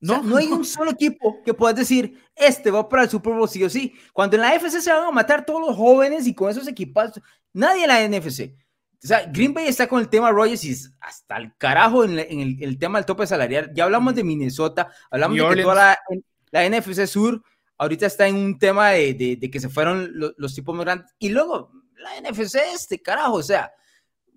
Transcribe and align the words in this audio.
No, 0.00 0.22
no 0.22 0.36
hay 0.36 0.46
un 0.46 0.64
solo 0.64 0.92
equipo 0.92 1.42
que 1.44 1.52
puedas 1.52 1.76
decir, 1.76 2.18
este 2.34 2.70
va 2.70 2.88
para 2.88 3.02
el 3.02 3.10
Super 3.10 3.34
Bowl 3.34 3.48
sí 3.48 3.62
o 3.62 3.68
sí. 3.68 3.94
Cuando 4.14 4.36
en 4.36 4.42
la 4.42 4.56
NFC 4.56 4.80
se 4.80 4.92
van 4.92 5.04
a 5.04 5.10
matar 5.10 5.44
todos 5.44 5.60
los 5.60 5.76
jóvenes 5.76 6.26
y 6.26 6.34
con 6.34 6.50
esos 6.50 6.66
equipos, 6.66 7.20
nadie 7.52 7.84
en 7.84 7.88
la 7.88 8.08
NFC. 8.08 8.54
O 9.02 9.06
sea, 9.06 9.26
Green 9.26 9.52
Bay 9.52 9.66
está 9.66 9.86
con 9.86 10.00
el 10.00 10.08
tema 10.08 10.30
Rogers 10.30 10.64
y 10.64 10.74
hasta 11.00 11.36
el 11.36 11.54
carajo 11.56 12.04
en, 12.04 12.18
el, 12.18 12.78
tema 12.78 12.98
del 12.98 13.06
tope 13.06 13.26
salarial. 13.26 13.70
Ya 13.74 13.84
hablamos 13.84 14.14
de 14.14 14.24
Minnesota, 14.24 14.90
hablamos 15.10 15.36
de 15.36 15.62
toda 15.62 15.98
la, 16.50 16.68
NFC 16.68 17.06
Sur 17.06 17.42
ahorita 17.80 18.04
está 18.04 18.28
en 18.28 18.36
un 18.36 18.58
tema 18.58 18.90
de, 18.90 19.38
de, 19.40 19.50
que 19.50 19.58
se 19.58 19.70
fueron 19.70 20.10
los, 20.12 20.34
los, 20.36 20.54
tipos 20.54 20.74
más 20.74 20.84
grandes. 20.84 21.14
Y 21.18 21.30
luego, 21.30 21.72
la 21.96 22.30
NFC 22.30 22.56
este, 22.74 23.00
carajo, 23.00 23.34
o 23.34 23.42
sea, 23.42 23.72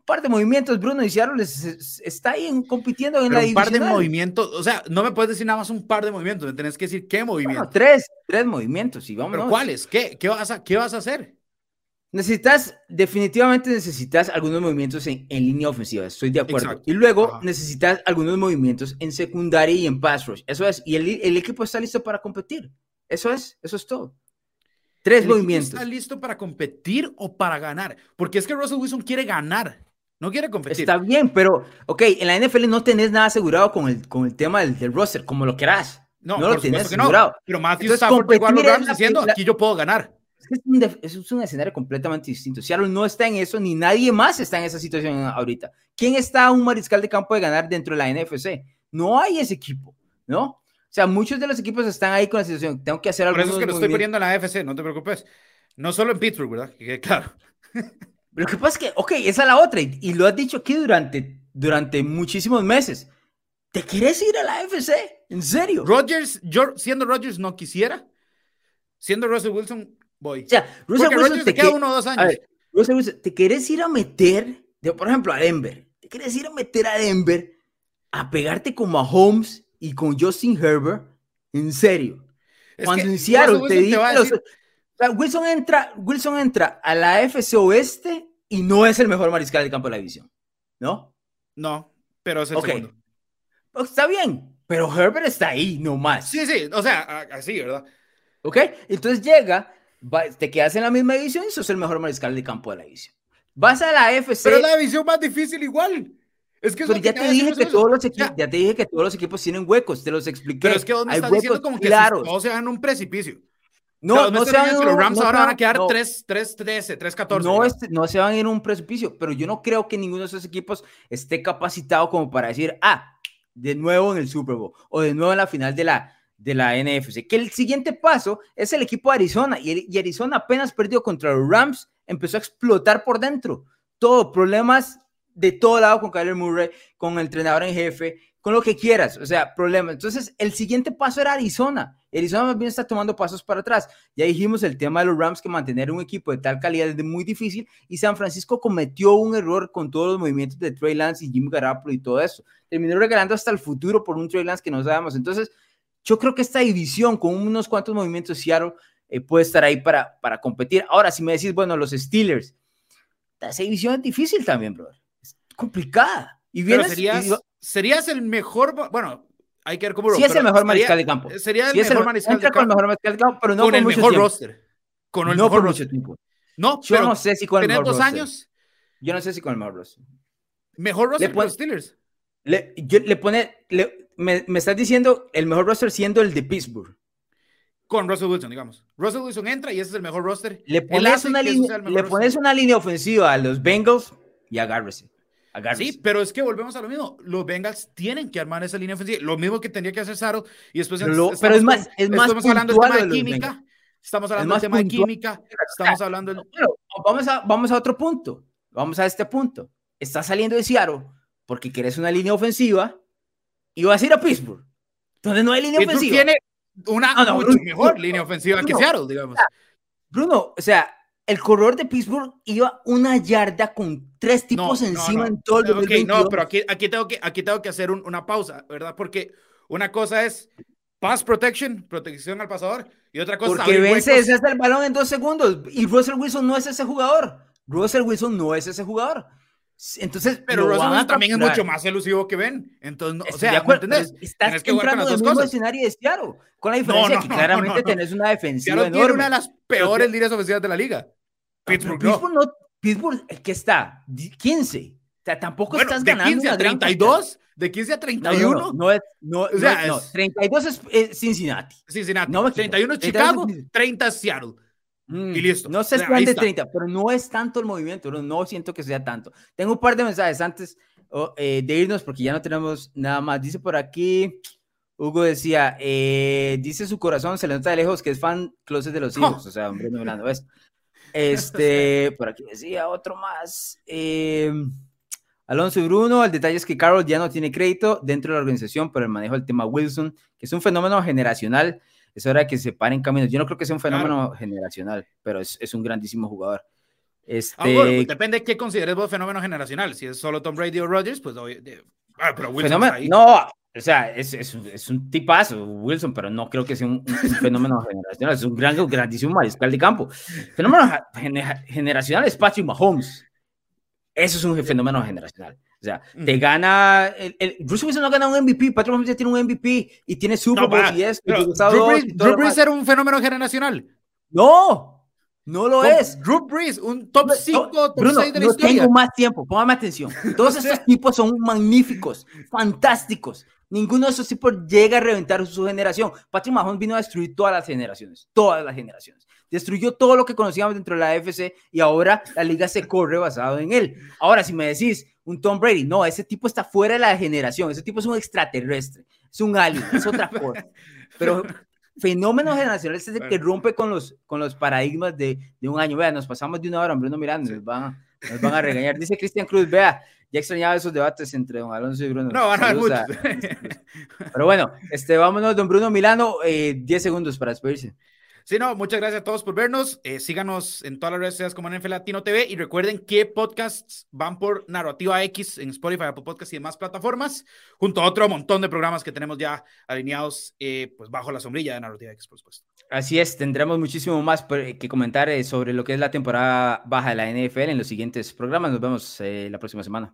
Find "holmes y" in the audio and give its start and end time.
79.10-79.94